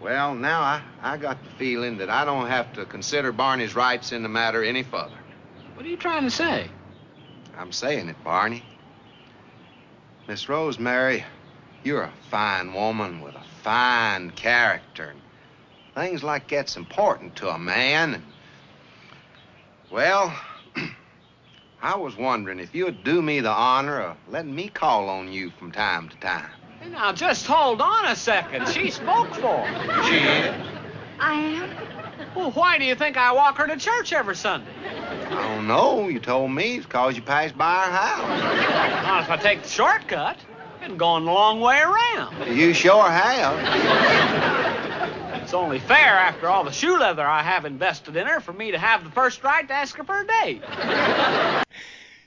well, 0.02 0.36
now 0.36 0.62
I, 0.62 0.82
I 1.02 1.18
got 1.18 1.44
the 1.44 1.50
feeling 1.52 1.98
that 1.98 2.10
I 2.10 2.26
don't 2.26 2.48
have 2.48 2.74
to 2.74 2.86
consider 2.86 3.32
Barney's 3.32 3.76
rights 3.76 4.12
in 4.12 4.24
the 4.24 4.30
matter 4.30 4.64
any 4.64 4.84
further. 4.84 5.18
What 5.76 5.86
are 5.86 5.90
you 5.90 5.98
trying 5.98 6.24
to 6.24 6.32
say? 6.32 6.70
I'm 7.58 7.72
saying 7.72 8.10
it, 8.10 8.24
Barney. 8.24 8.64
Miss 10.28 10.50
Rosemary, 10.50 11.24
you're 11.84 12.04
a 12.04 12.14
fine 12.30 12.74
woman 12.74 13.22
with 13.22 13.36
a 13.36 13.44
fine 13.64 14.32
character. 14.32 15.10
And 15.10 15.22
things 15.94 16.24
like 16.24 16.50
that's 16.50 16.78
important 16.78 17.36
to 17.38 17.50
a 17.50 17.60
man. 17.60 18.16
And, 18.16 18.24
well, 19.92 20.36
I 21.82 21.96
was 21.96 22.18
wondering 22.18 22.60
if 22.60 22.74
you'd 22.74 23.04
do 23.04 23.22
me 23.22 23.40
the 23.40 23.52
honor 23.52 24.02
of 24.02 24.18
letting 24.28 24.56
me 24.56 24.70
call 24.70 25.10
on 25.10 25.32
you 25.32 25.52
from 25.52 25.72
time 25.72 26.10
to 26.10 26.18
time. 26.18 26.50
Hey, 26.86 26.92
now, 26.92 27.12
just 27.14 27.48
hold 27.48 27.82
on 27.82 28.06
a 28.06 28.16
second. 28.16 28.68
She 28.68 28.92
spoke 28.92 29.34
for 29.34 29.66
me. 29.66 30.08
She 30.08 30.18
is? 30.18 30.56
I 31.20 31.34
am. 31.34 31.70
Well, 32.36 32.52
why 32.52 32.78
do 32.78 32.86
you 32.86 32.94
think 32.94 33.18
I 33.18 33.32
walk 33.32 33.58
her 33.58 33.66
to 33.66 33.78
church 33.78 34.14
every 34.14 34.36
Sunday? 34.36 34.70
I 35.32 35.56
don't 35.56 35.68
know. 35.68 36.08
You 36.10 36.20
told 36.20 36.52
me 36.52 36.76
it's 36.76 36.86
'cause 36.86 37.16
you 37.16 37.24
passed 37.24 37.58
by 37.58 37.66
our 37.66 37.92
house. 37.92 39.04
Not 39.04 39.24
if 39.24 39.32
I 39.32 39.38
take 39.38 39.64
the 39.64 39.70
shortcut. 39.70 40.38
Been 40.80 40.98
going 40.98 41.26
the 41.26 41.32
long 41.32 41.60
way 41.60 41.82
around. 41.82 42.56
You 42.56 42.74
sure 42.74 43.10
have. 43.10 43.58
It's 45.42 45.54
only 45.56 45.80
fair 45.80 46.20
after 46.20 46.50
all 46.50 46.64
the 46.64 46.72
shoe 46.72 47.00
leather 47.00 47.26
I 47.26 47.42
have 47.42 47.66
invested 47.66 48.16
in 48.16 48.28
her 48.28 48.40
for 48.40 48.54
me 48.54 48.72
to 48.72 48.78
have 48.78 49.04
the 49.04 49.12
first 49.12 49.44
right 49.44 49.68
to 49.68 49.74
ask 49.74 49.98
her 49.98 50.04
for 50.04 50.20
a 50.20 50.28
date. 50.44 50.62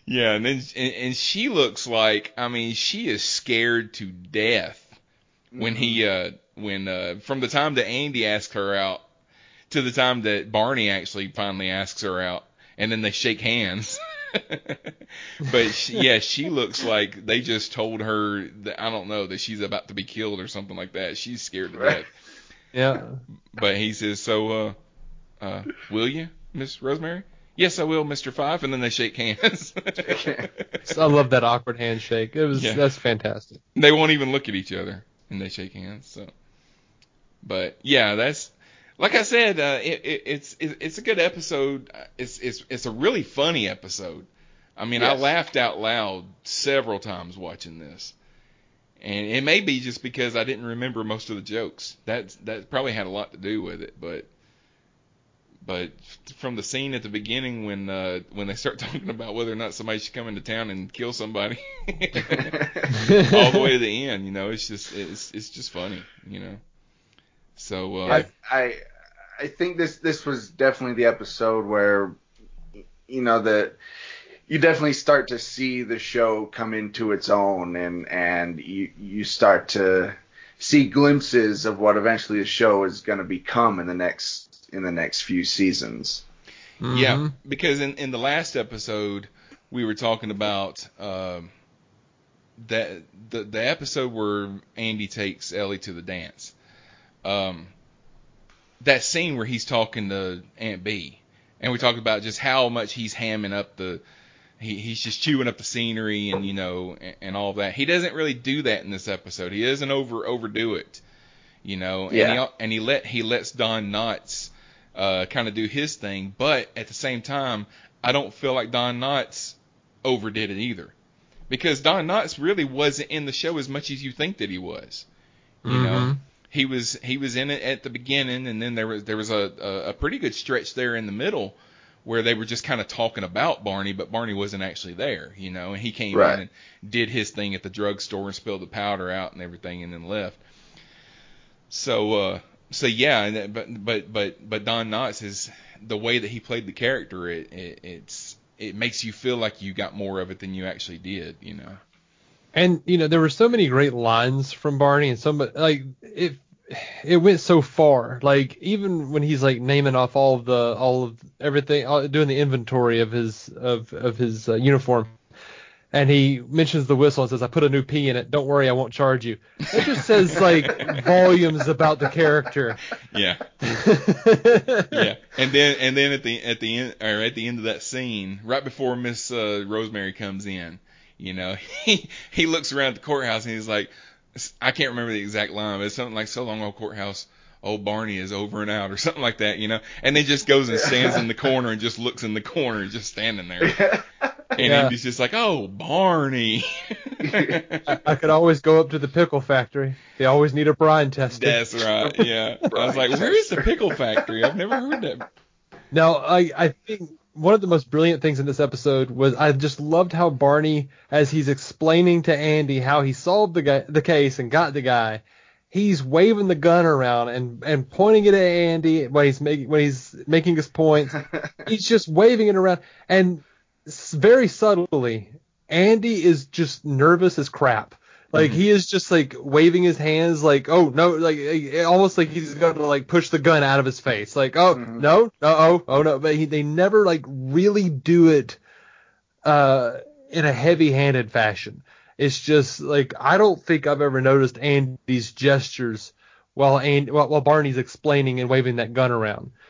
Yeah, 0.08 0.32
and 0.32 0.44
then 0.44 0.62
and, 0.74 0.94
and 0.94 1.16
she 1.16 1.50
looks 1.50 1.86
like 1.86 2.32
I 2.36 2.48
mean 2.48 2.72
she 2.74 3.08
is 3.08 3.22
scared 3.22 3.94
to 3.94 4.06
death 4.06 4.82
when 5.50 5.76
he 5.76 6.06
uh 6.06 6.30
when 6.54 6.88
uh 6.88 7.16
from 7.20 7.40
the 7.40 7.48
time 7.48 7.74
that 7.74 7.86
Andy 7.86 8.26
asks 8.26 8.54
her 8.54 8.74
out 8.74 9.02
to 9.70 9.82
the 9.82 9.92
time 9.92 10.22
that 10.22 10.50
Barney 10.50 10.88
actually 10.88 11.28
finally 11.28 11.68
asks 11.68 12.00
her 12.00 12.22
out 12.22 12.44
and 12.78 12.90
then 12.90 13.02
they 13.02 13.10
shake 13.10 13.42
hands. 13.42 13.98
but 15.52 15.68
she, 15.72 15.98
yeah, 15.98 16.20
she 16.20 16.48
looks 16.48 16.82
like 16.82 17.26
they 17.26 17.42
just 17.42 17.72
told 17.72 18.00
her 18.00 18.48
that 18.62 18.82
I 18.82 18.88
don't 18.88 19.08
know 19.08 19.26
that 19.26 19.40
she's 19.40 19.60
about 19.60 19.88
to 19.88 19.94
be 19.94 20.04
killed 20.04 20.40
or 20.40 20.48
something 20.48 20.76
like 20.76 20.92
that. 20.92 21.18
She's 21.18 21.42
scared 21.42 21.74
to 21.74 21.78
death. 21.80 22.06
Yeah. 22.72 23.02
But 23.54 23.76
he 23.76 23.94
says, 23.94 24.20
"So, 24.20 24.48
uh, 24.50 24.72
uh, 25.40 25.62
will 25.90 26.08
you, 26.08 26.28
Miss 26.52 26.82
Rosemary?" 26.82 27.24
Yes, 27.58 27.80
I 27.80 27.82
will, 27.82 28.04
Mister 28.04 28.30
Fife. 28.30 28.62
And 28.62 28.72
then 28.72 28.80
they 28.80 28.88
shake 28.88 29.16
hands. 29.16 29.74
I 30.96 31.04
love 31.06 31.30
that 31.30 31.42
awkward 31.42 31.76
handshake. 31.76 32.36
It 32.36 32.44
was 32.46 32.62
Yeah. 32.62 32.74
that's 32.74 32.96
fantastic. 32.96 33.58
they 33.74 33.90
won't 33.90 34.12
even 34.12 34.30
look 34.30 34.48
at 34.48 34.54
each 34.54 34.72
other, 34.72 35.04
and 35.28 35.40
they 35.42 35.48
shake 35.48 35.72
hands. 35.72 36.06
So, 36.06 36.28
but 37.42 37.76
yeah, 37.82 38.14
that's 38.14 38.52
like 38.96 39.16
I 39.16 39.22
said, 39.24 39.58
uh, 39.58 39.80
it, 39.82 40.02
it, 40.04 40.22
it's 40.26 40.56
it, 40.60 40.76
it's 40.80 40.98
a 40.98 41.02
good 41.02 41.18
episode. 41.18 41.90
It's 42.16 42.38
it's 42.38 42.64
it's 42.70 42.86
a 42.86 42.92
really 42.92 43.24
funny 43.24 43.68
episode. 43.68 44.24
I 44.76 44.84
mean, 44.84 45.02
I 45.02 45.14
laughed 45.14 45.56
out 45.56 45.80
loud 45.80 46.26
several 46.44 47.00
times 47.00 47.36
watching 47.36 47.80
this. 47.80 48.14
And 49.00 49.26
it 49.26 49.42
may 49.42 49.60
be 49.60 49.80
just 49.80 50.00
because 50.04 50.36
I 50.36 50.44
didn't 50.44 50.64
remember 50.66 51.02
most 51.02 51.30
of 51.30 51.34
the 51.36 51.42
jokes. 51.42 51.96
That 52.04 52.36
that 52.44 52.70
probably 52.70 52.92
had 52.92 53.06
a 53.06 53.10
lot 53.10 53.32
to 53.32 53.36
do 53.38 53.62
with 53.62 53.82
it, 53.82 53.94
but 54.00 54.26
but 55.68 55.90
from 56.38 56.56
the 56.56 56.62
scene 56.62 56.94
at 56.94 57.02
the 57.02 57.10
beginning 57.10 57.66
when 57.66 57.90
uh, 57.90 58.20
when 58.32 58.46
they 58.46 58.54
start 58.54 58.78
talking 58.78 59.10
about 59.10 59.34
whether 59.34 59.52
or 59.52 59.54
not 59.54 59.74
somebody 59.74 59.98
should 59.98 60.14
come 60.14 60.26
into 60.26 60.40
town 60.40 60.70
and 60.70 60.90
kill 60.90 61.12
somebody, 61.12 61.58
all 61.86 63.52
the 63.52 63.60
way 63.62 63.72
to 63.72 63.78
the 63.78 64.08
end, 64.08 64.24
you 64.24 64.32
know, 64.32 64.48
it's 64.48 64.66
just 64.66 64.96
it's 64.96 65.30
it's 65.32 65.50
just 65.50 65.70
funny, 65.70 66.02
you 66.26 66.40
know. 66.40 66.56
So 67.56 67.98
uh, 67.98 68.24
I, 68.50 68.56
I 68.58 68.74
I 69.38 69.46
think 69.48 69.76
this 69.76 69.98
this 69.98 70.24
was 70.24 70.48
definitely 70.48 70.94
the 70.94 71.10
episode 71.10 71.66
where 71.66 72.14
you 73.06 73.20
know 73.20 73.42
that 73.42 73.76
you 74.46 74.58
definitely 74.58 74.94
start 74.94 75.28
to 75.28 75.38
see 75.38 75.82
the 75.82 75.98
show 75.98 76.46
come 76.46 76.72
into 76.72 77.12
its 77.12 77.28
own 77.28 77.76
and 77.76 78.08
and 78.08 78.58
you 78.58 78.90
you 78.98 79.22
start 79.22 79.68
to 79.68 80.14
see 80.58 80.88
glimpses 80.88 81.66
of 81.66 81.78
what 81.78 81.98
eventually 81.98 82.38
the 82.38 82.46
show 82.46 82.84
is 82.84 83.02
going 83.02 83.18
to 83.18 83.24
become 83.24 83.80
in 83.80 83.86
the 83.86 83.92
next 83.94 84.47
in 84.72 84.82
the 84.82 84.92
next 84.92 85.22
few 85.22 85.44
seasons. 85.44 86.24
Yeah, 86.80 87.16
Mhm. 87.16 87.32
because 87.48 87.80
in 87.80 87.94
in 87.94 88.10
the 88.12 88.18
last 88.18 88.54
episode 88.56 89.28
we 89.70 89.84
were 89.84 89.94
talking 89.94 90.30
about 90.30 90.86
um, 91.00 91.50
that 92.68 93.02
the 93.30 93.42
the 93.44 93.64
episode 93.66 94.12
where 94.12 94.50
Andy 94.76 95.08
takes 95.08 95.52
Ellie 95.52 95.78
to 95.78 95.92
the 95.92 96.02
dance. 96.02 96.54
Um, 97.24 97.66
that 98.82 99.02
scene 99.02 99.36
where 99.36 99.44
he's 99.46 99.64
talking 99.64 100.08
to 100.10 100.42
Aunt 100.56 100.84
Bee, 100.84 101.18
and 101.60 101.72
we 101.72 101.78
talked 101.78 101.98
about 101.98 102.22
just 102.22 102.38
how 102.38 102.68
much 102.68 102.92
he's 102.92 103.14
hamming 103.14 103.52
up 103.52 103.76
the. 103.76 104.00
He, 104.60 104.76
he's 104.76 105.00
just 105.00 105.22
chewing 105.22 105.46
up 105.46 105.56
the 105.56 105.62
scenery 105.64 106.30
and 106.30 106.44
you 106.44 106.52
know 106.52 106.96
and, 107.00 107.16
and 107.20 107.36
all 107.36 107.52
that. 107.54 107.74
He 107.74 107.84
doesn't 107.84 108.12
really 108.14 108.34
do 108.34 108.62
that 108.62 108.82
in 108.84 108.90
this 108.90 109.06
episode. 109.08 109.52
He 109.52 109.64
doesn't 109.64 109.90
over 109.90 110.26
overdo 110.26 110.74
it, 110.74 111.00
you 111.62 111.76
know. 111.76 112.08
And 112.08 112.16
Yeah. 112.16 112.46
he 112.46 112.50
and 112.60 112.72
he 112.72 112.80
let 112.80 113.06
he 113.06 113.22
lets 113.22 113.50
Don 113.52 113.90
Knotts 113.92 114.50
uh, 114.98 115.26
kind 115.26 115.48
of 115.48 115.54
do 115.54 115.66
his 115.66 115.96
thing, 115.96 116.34
but 116.36 116.68
at 116.76 116.88
the 116.88 116.94
same 116.94 117.22
time, 117.22 117.66
I 118.04 118.12
don't 118.12 118.34
feel 118.34 118.52
like 118.52 118.70
Don 118.70 119.00
Knotts 119.00 119.54
overdid 120.04 120.50
it 120.50 120.58
either, 120.58 120.92
because 121.48 121.80
Don 121.80 122.06
Knotts 122.06 122.42
really 122.42 122.64
wasn't 122.64 123.10
in 123.10 123.24
the 123.24 123.32
show 123.32 123.56
as 123.58 123.68
much 123.68 123.90
as 123.90 124.02
you 124.02 124.12
think 124.12 124.38
that 124.38 124.50
he 124.50 124.58
was. 124.58 125.06
You 125.64 125.82
know, 125.82 125.98
Mhm. 126.00 126.16
he 126.50 126.64
was 126.66 126.98
he 127.02 127.16
was 127.18 127.36
in 127.36 127.50
it 127.50 127.62
at 127.62 127.82
the 127.82 127.90
beginning, 127.90 128.46
and 128.46 128.60
then 128.60 128.74
there 128.74 128.86
was 128.86 129.04
there 129.04 129.16
was 129.16 129.30
a 129.30 129.52
a, 129.60 129.88
a 129.90 129.92
pretty 129.92 130.18
good 130.18 130.34
stretch 130.34 130.74
there 130.74 130.96
in 130.96 131.06
the 131.06 131.12
middle 131.12 131.54
where 132.04 132.22
they 132.22 132.32
were 132.34 132.44
just 132.46 132.64
kind 132.64 132.80
of 132.80 132.88
talking 132.88 133.22
about 133.24 133.64
Barney, 133.64 133.92
but 133.92 134.10
Barney 134.10 134.32
wasn't 134.32 134.62
actually 134.62 134.94
there, 134.94 135.34
you 135.36 135.50
know, 135.50 135.74
and 135.74 135.82
he 135.82 135.92
came 135.92 136.16
Right. 136.16 136.34
in 136.34 136.40
and 136.40 136.50
did 136.90 137.10
his 137.10 137.30
thing 137.30 137.54
at 137.54 137.62
the 137.62 137.68
drugstore 137.70 138.26
and 138.26 138.34
spilled 138.34 138.62
the 138.62 138.66
powder 138.66 139.10
out 139.10 139.32
and 139.34 139.42
everything, 139.42 139.82
and 139.82 139.92
then 139.92 140.04
left. 140.08 140.38
So, 141.68 142.14
uh, 142.14 142.40
so 142.70 142.86
yeah, 142.86 143.46
but 143.46 143.84
but 143.84 144.12
but 144.12 144.48
but 144.48 144.64
Don 144.64 144.90
Knotts 144.90 145.22
is 145.22 145.50
the 145.80 145.96
way 145.96 146.18
that 146.18 146.28
he 146.28 146.40
played 146.40 146.66
the 146.66 146.72
character. 146.72 147.28
It, 147.28 147.52
it 147.52 147.80
it's 147.82 148.36
it 148.58 148.74
makes 148.74 149.04
you 149.04 149.12
feel 149.12 149.36
like 149.36 149.62
you 149.62 149.72
got 149.72 149.94
more 149.94 150.20
of 150.20 150.30
it 150.30 150.38
than 150.38 150.54
you 150.54 150.66
actually 150.66 150.98
did, 150.98 151.36
you 151.40 151.54
know. 151.54 151.78
And 152.54 152.82
you 152.86 152.98
know 152.98 153.08
there 153.08 153.20
were 153.20 153.28
so 153.28 153.48
many 153.48 153.68
great 153.68 153.94
lines 153.94 154.52
from 154.52 154.78
Barney, 154.78 155.10
and 155.10 155.18
some 155.18 155.38
like 155.54 155.84
it 156.02 156.36
it 157.04 157.16
went 157.16 157.40
so 157.40 157.62
far. 157.62 158.20
Like 158.22 158.58
even 158.60 159.10
when 159.10 159.22
he's 159.22 159.42
like 159.42 159.60
naming 159.60 159.94
off 159.94 160.16
all 160.16 160.36
of 160.36 160.44
the 160.44 160.74
all 160.74 161.04
of 161.04 161.18
everything, 161.40 161.86
all, 161.86 162.06
doing 162.08 162.28
the 162.28 162.40
inventory 162.40 163.00
of 163.00 163.12
his 163.12 163.48
of 163.48 163.92
of 163.92 164.16
his 164.16 164.48
uh, 164.48 164.54
uniform, 164.54 165.06
and 165.92 166.10
he 166.10 166.42
mentions 166.46 166.86
the 166.86 166.96
whistle 166.96 167.24
and 167.24 167.30
says, 167.30 167.42
"I 167.42 167.46
put 167.46 167.64
a 167.64 167.68
new 167.68 167.82
pea 167.82 168.10
in 168.10 168.16
it. 168.16 168.30
Don't 168.30 168.46
worry, 168.46 168.68
I 168.68 168.72
won't 168.72 168.92
charge 168.92 169.24
you." 169.24 169.38
It 169.58 169.84
just 169.84 170.06
says 170.06 170.38
like 170.40 171.04
volumes 171.04 171.66
about 171.66 171.98
the 171.98 172.08
character. 172.08 172.76
Yeah. 173.14 173.36
yeah. 173.60 175.16
And 175.38 175.52
then 175.52 175.76
and 175.80 175.96
then 175.96 176.12
at 176.12 176.22
the 176.22 176.42
at 176.42 176.60
the 176.60 176.76
end 176.76 176.96
or 177.00 177.22
at 177.22 177.34
the 177.34 177.46
end 177.48 177.58
of 177.58 177.64
that 177.64 177.82
scene, 177.82 178.40
right 178.44 178.62
before 178.62 178.96
Miss 178.96 179.30
uh, 179.30 179.64
Rosemary 179.66 180.12
comes 180.12 180.44
in, 180.44 180.78
you 181.16 181.32
know, 181.32 181.54
he 181.84 182.08
he 182.30 182.46
looks 182.46 182.72
around 182.72 182.96
the 182.96 183.00
courthouse 183.00 183.46
and 183.46 183.54
he's 183.54 183.68
like, 183.68 183.90
I 184.60 184.72
can't 184.72 184.90
remember 184.90 185.12
the 185.12 185.20
exact 185.20 185.52
line, 185.52 185.78
but 185.78 185.86
it's 185.86 185.94
something 185.94 186.14
like, 186.14 186.28
"So 186.28 186.44
long, 186.44 186.62
old 186.62 186.76
courthouse." 186.76 187.26
Old 187.62 187.84
Barney 187.84 188.18
is 188.18 188.32
over 188.32 188.62
and 188.62 188.70
out, 188.70 188.90
or 188.90 188.96
something 188.98 189.22
like 189.22 189.38
that, 189.38 189.58
you 189.58 189.68
know. 189.68 189.80
And 190.02 190.16
then 190.16 190.24
just 190.24 190.46
goes 190.46 190.68
and 190.68 190.78
stands 190.78 191.16
in 191.16 191.28
the 191.28 191.34
corner 191.34 191.70
and 191.70 191.80
just 191.80 191.98
looks 191.98 192.22
in 192.22 192.34
the 192.34 192.40
corner, 192.40 192.86
just 192.86 193.10
standing 193.10 193.48
there. 193.48 194.04
And 194.50 194.60
Yeah. 194.60 194.84
Andy's 194.84 195.02
just 195.02 195.20
like, 195.20 195.34
"Oh, 195.34 195.68
Barney." 195.68 196.64
I 197.20 198.16
could 198.18 198.30
always 198.30 198.60
go 198.60 198.80
up 198.80 198.90
to 198.90 198.98
the 198.98 199.08
pickle 199.08 199.40
factory. 199.40 199.94
They 200.16 200.24
always 200.24 200.54
need 200.54 200.68
a 200.68 200.74
brine 200.74 201.10
tester. 201.10 201.46
That's 201.46 201.74
right. 201.74 202.18
Yeah. 202.18 202.56
I 202.62 202.86
was 202.86 202.96
like, 202.96 203.10
"Where 203.10 203.32
is 203.32 203.48
the 203.48 203.58
pickle 203.58 203.90
factory? 203.90 204.44
I've 204.44 204.56
never 204.56 204.76
heard 204.76 205.02
that." 205.02 205.30
Now, 205.90 206.16
I, 206.16 206.50
I 206.56 206.68
think 206.86 207.10
one 207.34 207.54
of 207.54 207.60
the 207.60 207.66
most 207.66 207.90
brilliant 207.90 208.20
things 208.22 208.40
in 208.40 208.46
this 208.46 208.60
episode 208.60 209.10
was 209.10 209.34
I 209.34 209.52
just 209.52 209.80
loved 209.80 210.12
how 210.12 210.30
Barney, 210.30 210.88
as 211.10 211.30
he's 211.30 211.48
explaining 211.48 212.22
to 212.22 212.36
Andy 212.36 212.80
how 212.80 213.02
he 213.02 213.12
solved 213.12 213.54
the 213.54 213.62
guy, 213.62 213.84
the 213.88 214.02
case 214.02 214.38
and 214.38 214.50
got 214.50 214.72
the 214.72 214.82
guy, 214.82 215.22
he's 215.68 216.02
waving 216.02 216.48
the 216.48 216.54
gun 216.54 216.86
around 216.86 217.28
and, 217.28 217.62
and 217.64 217.88
pointing 217.88 218.24
it 218.24 218.34
at 218.34 218.40
Andy 218.40 219.06
when 219.06 219.26
he's 219.26 219.40
making 219.40 219.68
when 219.68 219.80
he's 219.80 220.14
making 220.26 220.56
his 220.56 220.68
points. 220.68 221.14
he's 221.68 221.86
just 221.86 222.08
waving 222.08 222.48
it 222.48 222.56
around 222.56 222.80
and 223.08 223.42
very 223.86 224.48
subtly, 224.48 225.32
Andy 225.68 226.22
is 226.22 226.46
just 226.46 226.84
nervous 226.84 227.38
as 227.38 227.48
crap. 227.48 227.94
Like 228.30 228.50
he 228.50 228.68
is 228.68 228.86
just 228.86 229.10
like 229.10 229.34
waving 229.38 229.84
his 229.84 229.96
hands, 229.96 230.42
like 230.42 230.68
oh 230.68 230.90
no, 230.90 231.12
like 231.12 231.38
almost 231.86 232.18
like 232.18 232.28
he's 232.28 232.52
gonna 232.54 232.84
like 232.84 233.06
push 233.06 233.30
the 233.30 233.38
gun 233.38 233.62
out 233.62 233.80
of 233.80 233.86
his 233.86 234.00
face, 234.00 234.36
like 234.36 234.54
oh 234.54 234.74
no, 234.74 235.24
no, 235.24 235.30
oh 235.42 235.84
oh 235.88 236.02
no, 236.02 236.18
but 236.18 236.34
he, 236.34 236.44
they 236.44 236.62
never 236.62 237.06
like 237.06 237.24
really 237.26 237.88
do 237.88 238.28
it 238.28 238.58
uh 239.44 239.92
in 240.30 240.44
a 240.44 240.52
heavy-handed 240.52 241.32
fashion. 241.32 241.82
It's 242.18 242.38
just 242.38 242.80
like 242.80 243.14
I 243.18 243.38
don't 243.38 243.62
think 243.62 243.86
I've 243.86 244.02
ever 244.02 244.20
noticed 244.20 244.58
Andy's 244.58 245.32
gestures 245.32 246.12
while 246.54 246.80
and 246.80 247.08
while, 247.10 247.28
while 247.28 247.40
Barney's 247.40 247.78
explaining 247.78 248.40
and 248.40 248.50
waving 248.50 248.76
that 248.76 248.92
gun 248.92 249.12
around. 249.12 249.52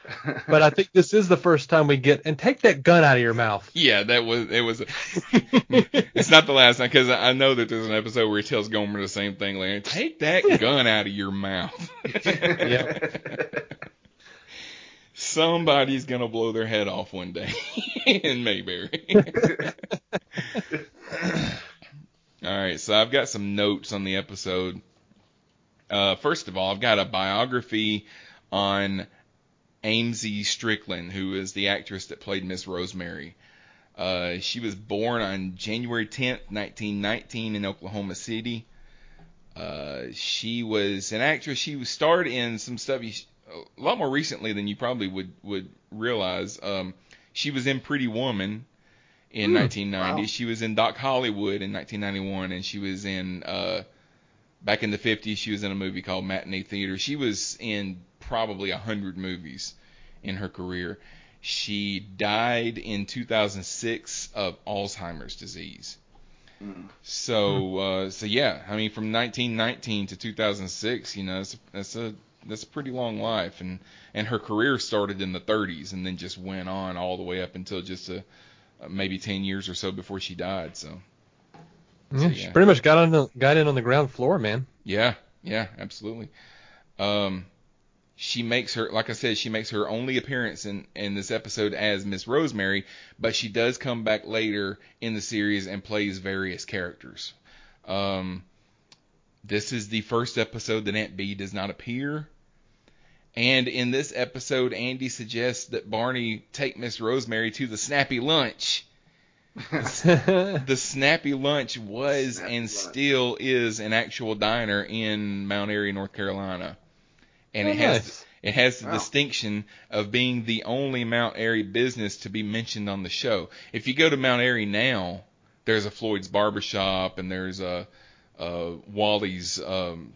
But 0.49 0.63
I 0.63 0.71
think 0.71 0.89
this 0.95 1.13
is 1.13 1.29
the 1.29 1.37
first 1.37 1.69
time 1.69 1.87
we 1.87 1.99
get 1.99 2.23
and 2.25 2.39
take 2.39 2.63
that 2.63 2.83
gun 2.83 3.05
out 3.05 3.19
of 3.19 3.23
your 3.23 3.35
mouth. 3.35 3.71
Yeah, 3.75 4.05
that 4.05 4.25
was 4.25 4.51
it 4.51 4.63
was. 4.63 4.81
it's 4.81 6.31
not 6.31 6.47
the 6.47 6.55
last 6.55 6.79
time 6.79 6.87
because 6.87 7.11
I 7.11 7.35
know 7.35 7.55
that 7.55 7.69
there's 7.69 7.87
an 7.87 7.93
episode 7.93 8.31
where 8.31 8.41
he 8.41 8.49
tells 8.49 8.69
Gomer 8.69 9.03
the 9.03 9.09
same 9.09 9.37
thing. 9.37 9.59
Like, 9.59 9.85
take 9.85 10.21
that 10.21 10.45
gun 10.61 10.87
out 10.87 11.05
of 11.07 11.13
your 11.13 11.31
mouth. 11.31 11.91
Somebody's 15.13 16.07
gonna 16.07 16.29
blow 16.29 16.53
their 16.53 16.67
head 16.67 16.89
off 16.89 17.13
one 17.13 17.33
day 17.33 17.53
in 18.07 18.45
Mayberry. 18.45 19.05
Right, 22.69 22.79
so 22.79 22.93
I've 22.93 23.11
got 23.11 23.31
some 23.31 23.57
notes 23.57 23.95
on 23.95 24.05
the 24.05 24.17
episode. 24.17 24.83
Uh, 25.89 26.17
first 26.17 26.49
of 26.49 26.59
all, 26.59 26.71
I've 26.71 26.81
got 26.81 26.99
a 26.99 27.07
biography 27.07 28.05
on 28.53 29.07
Amzie 29.83 30.45
Strickland, 30.45 31.11
who 31.11 31.33
is 31.33 31.55
the 31.55 31.69
actress 31.69 32.09
that 32.09 32.21
played 32.21 32.45
Miss 32.45 32.67
Rosemary. 32.67 33.37
Uh, 33.97 34.41
she 34.41 34.61
was 34.61 34.75
born 34.75 35.23
on 35.23 35.55
January 35.57 36.07
10th, 36.07 36.45
1919, 36.51 37.57
in 37.57 37.65
Oklahoma 37.65 38.15
City. 38.15 38.67
Uh, 39.57 40.13
she 40.13 40.63
was 40.63 41.13
an 41.13 41.23
actress. 41.23 41.57
She 41.57 41.75
was 41.75 41.89
starred 41.89 42.27
in 42.27 42.59
some 42.59 42.77
stuff 42.77 43.03
you, 43.03 43.15
a 43.51 43.81
lot 43.81 43.97
more 43.97 44.11
recently 44.11 44.53
than 44.53 44.69
you 44.69 44.77
probably 44.77 45.09
would 45.09 45.33
would 45.43 45.71
realize. 45.91 46.61
Um, 46.63 46.93
she 47.33 47.51
was 47.51 47.67
in 47.67 47.81
Pretty 47.81 48.09
Woman 48.09 48.67
in 49.31 49.55
1990. 49.55 50.23
wow. 50.23 50.27
She 50.27 50.45
was 50.45 50.63
in 50.63 50.75
Doc 50.75 50.97
Hollywood 50.97 51.63
in 51.63 51.73
1991, 51.73 52.53
and 52.53 52.65
she 52.65 52.79
was 52.79 53.05
in 53.05 53.43
uh, 53.43 53.83
back 54.63 54.83
in 54.83 54.91
the 54.91 54.99
50s. 54.99 55.37
She 55.37 55.53
was 55.53 55.63
in 55.63 55.71
a 55.71 55.75
movie 55.75 56.03
called 56.03 56.25
Matinee 56.25 56.63
Theater. 56.63 56.99
She 56.99 57.17
was 57.17 57.57
in 57.61 58.01
probably 58.21 58.71
a 58.71 58.79
hundred 58.79 59.17
movies 59.17 59.75
in 60.23 60.37
her 60.37 60.49
career. 60.49 60.99
She 61.41 62.01
died 62.01 62.79
in 62.79 63.07
2006 63.07 64.31
of 64.35 64.63
Alzheimer's 64.65 65.37
disease. 65.37 65.99
So, 67.03 67.79
uh, 67.79 68.11
so 68.11 68.27
yeah, 68.27 68.63
I 68.69 68.75
mean, 68.77 68.91
from 68.91 69.13
1919 69.13 70.09
to 70.09 70.17
2006, 70.17 71.17
you 71.17 71.23
know, 71.23 71.37
that's, 71.37 71.57
that's 71.73 71.97
a 71.97 72.15
that's 72.47 72.63
a 72.65 72.67
pretty 72.67 72.91
long 72.91 73.21
life, 73.21 73.61
and 73.61 73.79
and 74.15 74.27
her 74.27 74.39
career 74.41 74.79
started 74.79 75.21
in 75.21 75.33
the 75.33 75.41
30s 75.41 75.93
and 75.93 76.05
then 76.05 76.17
just 76.17 76.39
went 76.39 76.69
on 76.69 76.97
all 76.97 77.17
the 77.17 77.23
way 77.23 77.43
up 77.43 77.55
until 77.55 77.81
just 77.81 78.09
a 78.09 78.25
maybe 78.89 79.19
10 79.19 79.45
years 79.45 79.69
or 79.69 79.75
so 79.75 79.91
before 79.93 80.21
she 80.21 80.35
died. 80.35 80.77
So, 80.77 81.01
Yeah, 82.15 82.31
she 82.33 82.43
yeah. 82.43 82.53
pretty 82.53 82.67
much 82.67 82.83
got 82.83 82.99
on 82.99 83.11
the, 83.11 83.29
got 83.37 83.57
in 83.57 83.67
on 83.69 83.75
the 83.75 83.83
ground 83.83 84.11
floor, 84.11 84.39
man. 84.39 84.67
Yeah, 84.85 85.15
yeah, 85.43 85.69
absolutely. 85.79 86.29
Um, 86.99 87.47
she 88.17 88.43
makes 88.43 88.75
her, 88.75 88.91
like 88.91 89.11
I 89.11 89.13
said, 89.13 89.39
she 89.39 89.49
makes 89.49 89.71
her 89.71 89.89
only 89.89 90.17
appearance 90.19 90.67
in 90.67 90.87
in 90.97 91.15
this 91.15 91.31
episode 91.31 91.73
as 91.73 92.05
Miss 92.05 92.27
Rosemary, 92.27 92.85
but 93.19 93.37
she 93.37 93.49
does 93.49 93.79
come 93.79 94.03
back 94.03 94.27
later 94.27 94.79
in 95.01 95.15
the 95.15 95.21
series 95.21 95.69
and 95.69 95.85
plays 95.85 96.19
various 96.19 96.65
characters. 96.65 97.33
Um, 97.87 98.43
this 99.45 99.73
is 99.73 99.89
the 99.89 100.01
first 100.01 100.37
episode 100.37 100.87
that 100.87 100.97
Aunt 100.97 101.17
Bee 101.17 101.35
does 101.37 101.55
not 101.55 101.71
appear. 101.71 102.29
And 103.39 103.69
in 103.69 103.93
this 103.93 104.13
episode, 104.17 104.73
Andy 104.73 105.09
suggests 105.09 105.67
that 105.67 105.89
Barney 105.89 106.45
take 106.53 106.77
Miss 106.77 107.01
Rosemary 107.01 107.53
to 107.53 107.69
the 107.69 107.77
Snappy 107.77 108.19
Lunch. 108.19 108.85
The 109.73 110.75
Snappy 110.77 111.35
Lunch 111.35 111.79
was 111.79 112.37
Snappy 112.39 112.57
and 112.57 112.65
Lunch. 112.65 112.71
still 112.71 113.37
is 113.39 113.79
an 113.79 113.93
actual 113.93 114.35
diner 114.35 114.83
in 114.83 115.47
Mount 115.47 115.71
Airy, 115.71 115.93
North 115.93 116.13
Carolina, 116.13 116.77
and 117.55 117.69
Oh, 117.69 117.71
it 117.71 117.77
has 117.77 118.03
nice. 118.05 118.25
it 118.43 118.55
has 118.55 118.81
the 118.81 118.87
Wow. 118.87 118.93
distinction 118.95 119.65
of 119.89 120.11
being 120.11 120.45
the 120.45 120.65
only 120.65 121.05
Mount 121.05 121.35
Airy 121.39 121.63
business 121.63 122.17
to 122.19 122.29
be 122.31 122.43
mentioned 122.43 122.91
on 122.91 123.05
the 123.05 123.09
show. 123.09 123.51
If 123.73 123.87
you 123.87 123.95
go 123.95 124.11
to 124.11 124.17
Mount 124.17 124.43
Airy 124.43 124.67
now, 124.67 125.23
there's 125.65 125.87
a 125.87 125.91
Floyd's 125.93 126.27
Barbershop 126.29 127.19
and 127.19 127.31
there's 127.31 127.61
a, 127.61 127.87
a 128.39 128.75
Wally's 128.93 129.61
um, 129.61 130.13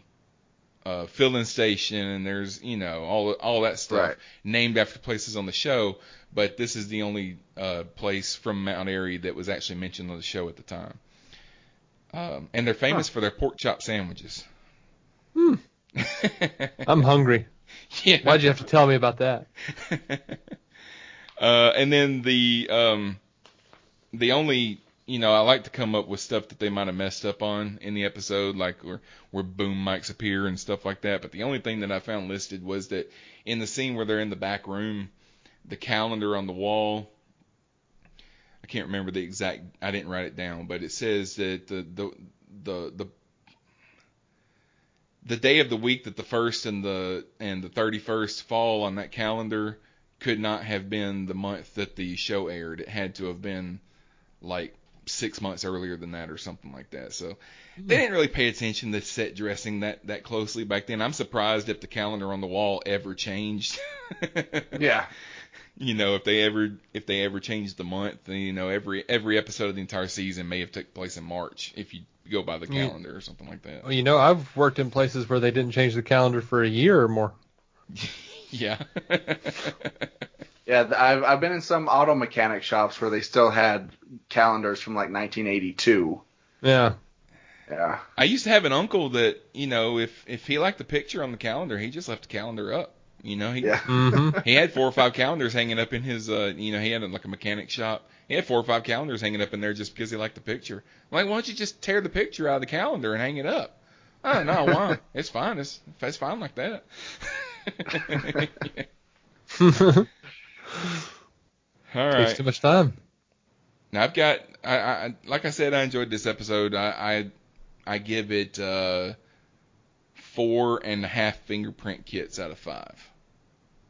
uh, 0.85 1.07
filling 1.07 1.45
station 1.45 1.99
and 2.07 2.27
there's 2.27 2.63
you 2.63 2.77
know 2.77 3.05
all 3.05 3.33
all 3.33 3.61
that 3.63 3.79
stuff 3.79 3.99
Right. 4.09 4.17
named 4.45 4.79
after 4.79 4.99
places 4.99 5.37
on 5.37 5.47
the 5.47 5.53
show. 5.53 5.99
But 6.35 6.57
this 6.57 6.77
is 6.77 6.89
the 6.89 7.03
only 7.03 7.39
uh, 7.59 7.85
place 7.97 8.35
from 8.35 8.65
Mount 8.65 8.89
Airy 8.89 9.19
that 9.19 9.35
was 9.35 9.49
actually 9.51 9.81
mentioned 9.81 10.11
on 10.11 10.17
the 10.17 10.23
show 10.23 10.49
at 10.49 10.57
the 10.57 10.63
time. 10.63 10.99
Um, 12.15 12.49
and 12.55 12.67
they're 12.67 12.75
famous 12.75 13.09
for 13.09 13.21
their 13.21 13.31
pork 13.31 13.59
chop 13.59 13.83
sandwiches. 13.83 14.45
Hmm. 15.35 15.55
I'm 16.87 17.03
hungry. 17.03 17.47
yeah. 18.03 18.19
Why'd 18.23 18.43
you 18.43 18.49
have 18.49 18.59
to 18.59 18.65
tell 18.65 18.87
me 18.87 18.95
about 18.95 19.19
that? 19.19 19.47
uh, 21.41 21.73
and 21.77 21.93
then 21.93 22.23
the 22.23 22.69
um, 22.71 23.19
the 24.13 24.33
only 24.33 24.81
you 25.13 25.19
know 25.19 25.35
I 25.35 25.41
like 25.41 25.65
to 25.65 25.71
come 25.71 25.95
up 25.95 26.09
with 26.09 26.21
stuff 26.21 26.49
that 26.49 26.59
they 26.59 26.71
might 26.71 26.87
have 26.87 26.97
messed 26.97 27.27
up 27.27 27.43
on 27.43 27.79
in 27.83 27.93
the 27.93 28.07
episode, 28.07 28.57
like 28.57 28.83
where 28.83 29.03
where 29.31 29.43
boom 29.43 29.85
mics 29.85 30.09
appear 30.09 30.47
and 30.47 30.59
stuff 30.59 30.87
like 30.87 31.03
that. 31.03 31.21
But 31.21 31.33
the 31.33 31.43
only 31.43 31.59
thing 31.59 31.81
that 31.81 31.93
I 31.93 32.01
found 32.01 32.29
listed 32.29 32.65
was 32.65 32.89
that 32.89 33.13
in 33.45 33.59
the 33.59 33.67
scene 33.67 33.95
where 33.95 34.07
they're 34.07 34.21
in 34.21 34.31
the 34.31 34.37
back 34.37 34.67
room, 34.67 35.11
the 35.67 35.77
calendar 35.77 36.35
on 36.35 36.47
the 36.47 36.55
wall. 36.55 37.11
I 38.65 38.67
can't 38.69 38.87
remember 38.87 39.11
the 39.11 39.21
exact. 39.21 39.61
I 39.83 39.91
didn't 39.91 40.09
write 40.09 40.25
it 40.25 40.35
down, 40.37 40.67
but 40.67 40.83
it 40.83 40.93
says 40.93 41.37
that 41.37 41.67
the 41.67 41.83
the 41.95 42.11
the 42.65 42.93
the 42.97 43.09
the 45.27 45.37
day 45.37 45.59
of 45.59 45.69
the 45.69 45.77
week 45.77 46.05
that 46.05 46.17
the 46.17 46.23
first 46.23 46.65
and 46.65 46.83
the 46.83 47.27
and 47.39 47.63
the 47.63 47.69
31st 47.69 48.45
fall 48.45 48.85
on 48.85 48.95
that 48.95 49.13
calendar 49.13 49.79
could 50.21 50.41
not 50.41 50.65
have 50.65 50.89
been 50.89 51.27
the 51.27 51.35
month 51.35 51.75
that 51.75 51.97
the 51.97 52.17
show 52.17 52.49
aired. 52.49 52.81
It 52.81 52.89
had 52.89 53.17
to 53.17 53.27
have 53.27 53.43
been 53.43 53.81
like 54.41 54.75
six 55.07 55.41
months 55.41 55.65
earlier 55.65 55.97
than 55.97 56.13
that 56.13 56.31
or 56.31 56.39
something 56.39 56.73
like 56.73 56.91
that. 56.91 57.13
So 57.13 57.37
hmm. 57.77 57.87
they 57.87 57.97
didn't 57.97 58.13
really 58.13 58.29
pay 58.29 58.49
attention 58.49 58.93
to 58.93 59.01
set 59.01 59.35
dressing 59.35 59.81
that 59.81 60.07
that 60.07 60.23
closely 60.23 60.65
back 60.65 60.87
then. 60.87 61.03
I'm 61.03 61.13
surprised 61.13 61.69
if 61.69 61.81
the 61.81 61.87
calendar 61.87 62.33
on 62.33 62.41
the 62.41 62.47
wall 62.47 62.83
ever 62.87 63.15
changed. 63.15 63.79
Yeah. 64.79 65.07
you 65.79 65.95
know, 65.95 66.17
if 66.17 66.25
they 66.25 66.43
ever 66.43 66.73
if 66.93 67.07
they 67.07 67.23
ever 67.23 67.41
changed 67.41 67.79
the 67.79 67.85
month, 67.85 68.25
then, 68.25 68.37
you 68.37 68.53
know, 68.53 68.69
every 68.69 69.05
every 69.09 69.39
episode 69.39 69.71
of 69.71 69.75
the 69.75 69.81
entire 69.81 70.09
season 70.09 70.49
may 70.49 70.61
have 70.61 70.71
took 70.71 70.93
place 70.93 71.17
in 71.17 71.25
March 71.25 71.73
if 71.77 71.95
you 71.95 72.03
go 72.31 72.43
by 72.43 72.59
the 72.59 72.67
Yeah. 72.67 72.87
calendar 72.87 73.17
or 73.17 73.21
something 73.21 73.49
like 73.49 73.63
that. 73.63 73.85
Well, 73.85 73.93
you 73.93 74.03
know, 74.03 74.19
I've 74.19 74.55
worked 74.57 74.79
in 74.79 74.91
places 74.91 75.29
where 75.29 75.41
they 75.41 75.51
didn't 75.51 75.73
change 75.73 75.95
the 75.95 76.03
calendar 76.03 76.43
for 76.43 76.63
a 76.63 76.69
year 76.69 77.01
or 77.01 77.09
more. 77.09 77.33
Yeah. 78.55 78.83
Yeah, 80.67 80.91
I've 80.97 81.25
I've 81.25 81.41
been 81.41 81.53
in 81.53 81.61
some 81.61 81.89
auto 81.89 82.15
mechanic 82.15 82.63
shops 82.63 83.01
where 83.01 83.11
they 83.11 83.21
still 83.21 83.51
had 83.51 83.91
calendars 84.29 84.81
from 84.81 84.95
like 84.95 85.11
1982. 85.11 86.21
Yeah. 86.61 86.95
Yeah. 87.71 87.99
I 88.17 88.25
used 88.25 88.45
to 88.45 88.51
have 88.51 88.65
an 88.65 88.73
uncle 88.73 89.11
that, 89.11 89.41
you 89.53 89.67
know, 89.67 89.99
if 89.99 90.25
if 90.27 90.47
he 90.47 90.59
liked 90.59 90.79
the 90.79 90.85
picture 90.85 91.23
on 91.23 91.31
the 91.33 91.37
calendar, 91.37 91.79
he 91.79 91.91
just 91.91 92.09
left 92.09 92.23
the 92.23 92.29
calendar 92.29 92.73
up. 92.73 92.95
You 93.23 93.37
know, 93.37 93.53
he 93.53 93.63
Yeah. 93.63 93.79
hmm 93.87 94.31
he 94.45 94.55
had 94.55 94.73
four 94.73 94.87
or 94.87 94.93
five 94.93 95.13
calendars 95.15 95.53
hanging 95.53 95.79
up 95.79 95.93
in 95.93 96.03
his 96.03 96.29
uh 96.31 96.53
you 96.57 96.73
know, 96.73 96.81
he 96.81 96.91
had 96.91 97.03
like 97.03 97.25
a 97.25 97.29
mechanic 97.29 97.71
shop. 97.71 98.09
He 98.29 98.35
had 98.35 98.45
four 98.47 98.59
or 98.61 98.65
five 98.65 98.85
calendars 98.85 99.21
hanging 99.21 99.43
up 99.43 99.53
in 99.53 99.61
there 99.61 99.73
just 99.75 99.95
because 99.95 100.11
he 100.11 100.17
liked 100.17 100.37
the 100.37 100.41
picture. 100.41 100.85
I'm 101.11 101.17
like, 101.17 101.27
why 101.27 101.33
don't 101.33 101.49
you 101.49 101.55
just 101.55 101.83
tear 101.83 102.01
the 102.01 102.09
picture 102.09 102.49
out 102.49 102.57
of 102.57 102.61
the 102.61 102.67
calendar 102.67 103.13
and 103.15 103.21
hang 103.21 103.37
it 103.39 103.47
up? 103.47 103.79
I 104.25 104.35
don't 104.35 104.47
know 104.47 104.65
why? 104.67 104.99
It's 105.15 105.29
fine. 105.29 105.59
It's 105.59 105.81
it's 106.01 106.17
fine 106.17 106.41
like 106.41 106.55
that. 106.55 106.85
All 111.95 112.13
Takes 112.13 112.35
too 112.35 112.43
much 112.43 112.61
time. 112.61 112.95
Now 113.93 114.03
I've 114.03 114.15
got, 114.15 114.41
I, 114.65 114.77
I, 114.77 115.15
like 115.27 115.45
I 115.45 115.51
said, 115.51 115.75
I 115.75 115.83
enjoyed 115.83 116.11
this 116.11 116.27
episode. 116.27 116.75
I, 116.75 117.31
I, 117.87 117.95
I 117.95 117.99
give 117.99 118.33
it 118.33 118.59
uh, 118.59 119.13
four 120.15 120.81
and 120.83 121.05
a 121.05 121.09
half 121.09 121.37
fingerprint 121.41 122.07
kits 122.07 122.39
out 122.39 122.51
of 122.51 122.59
five. 122.59 122.97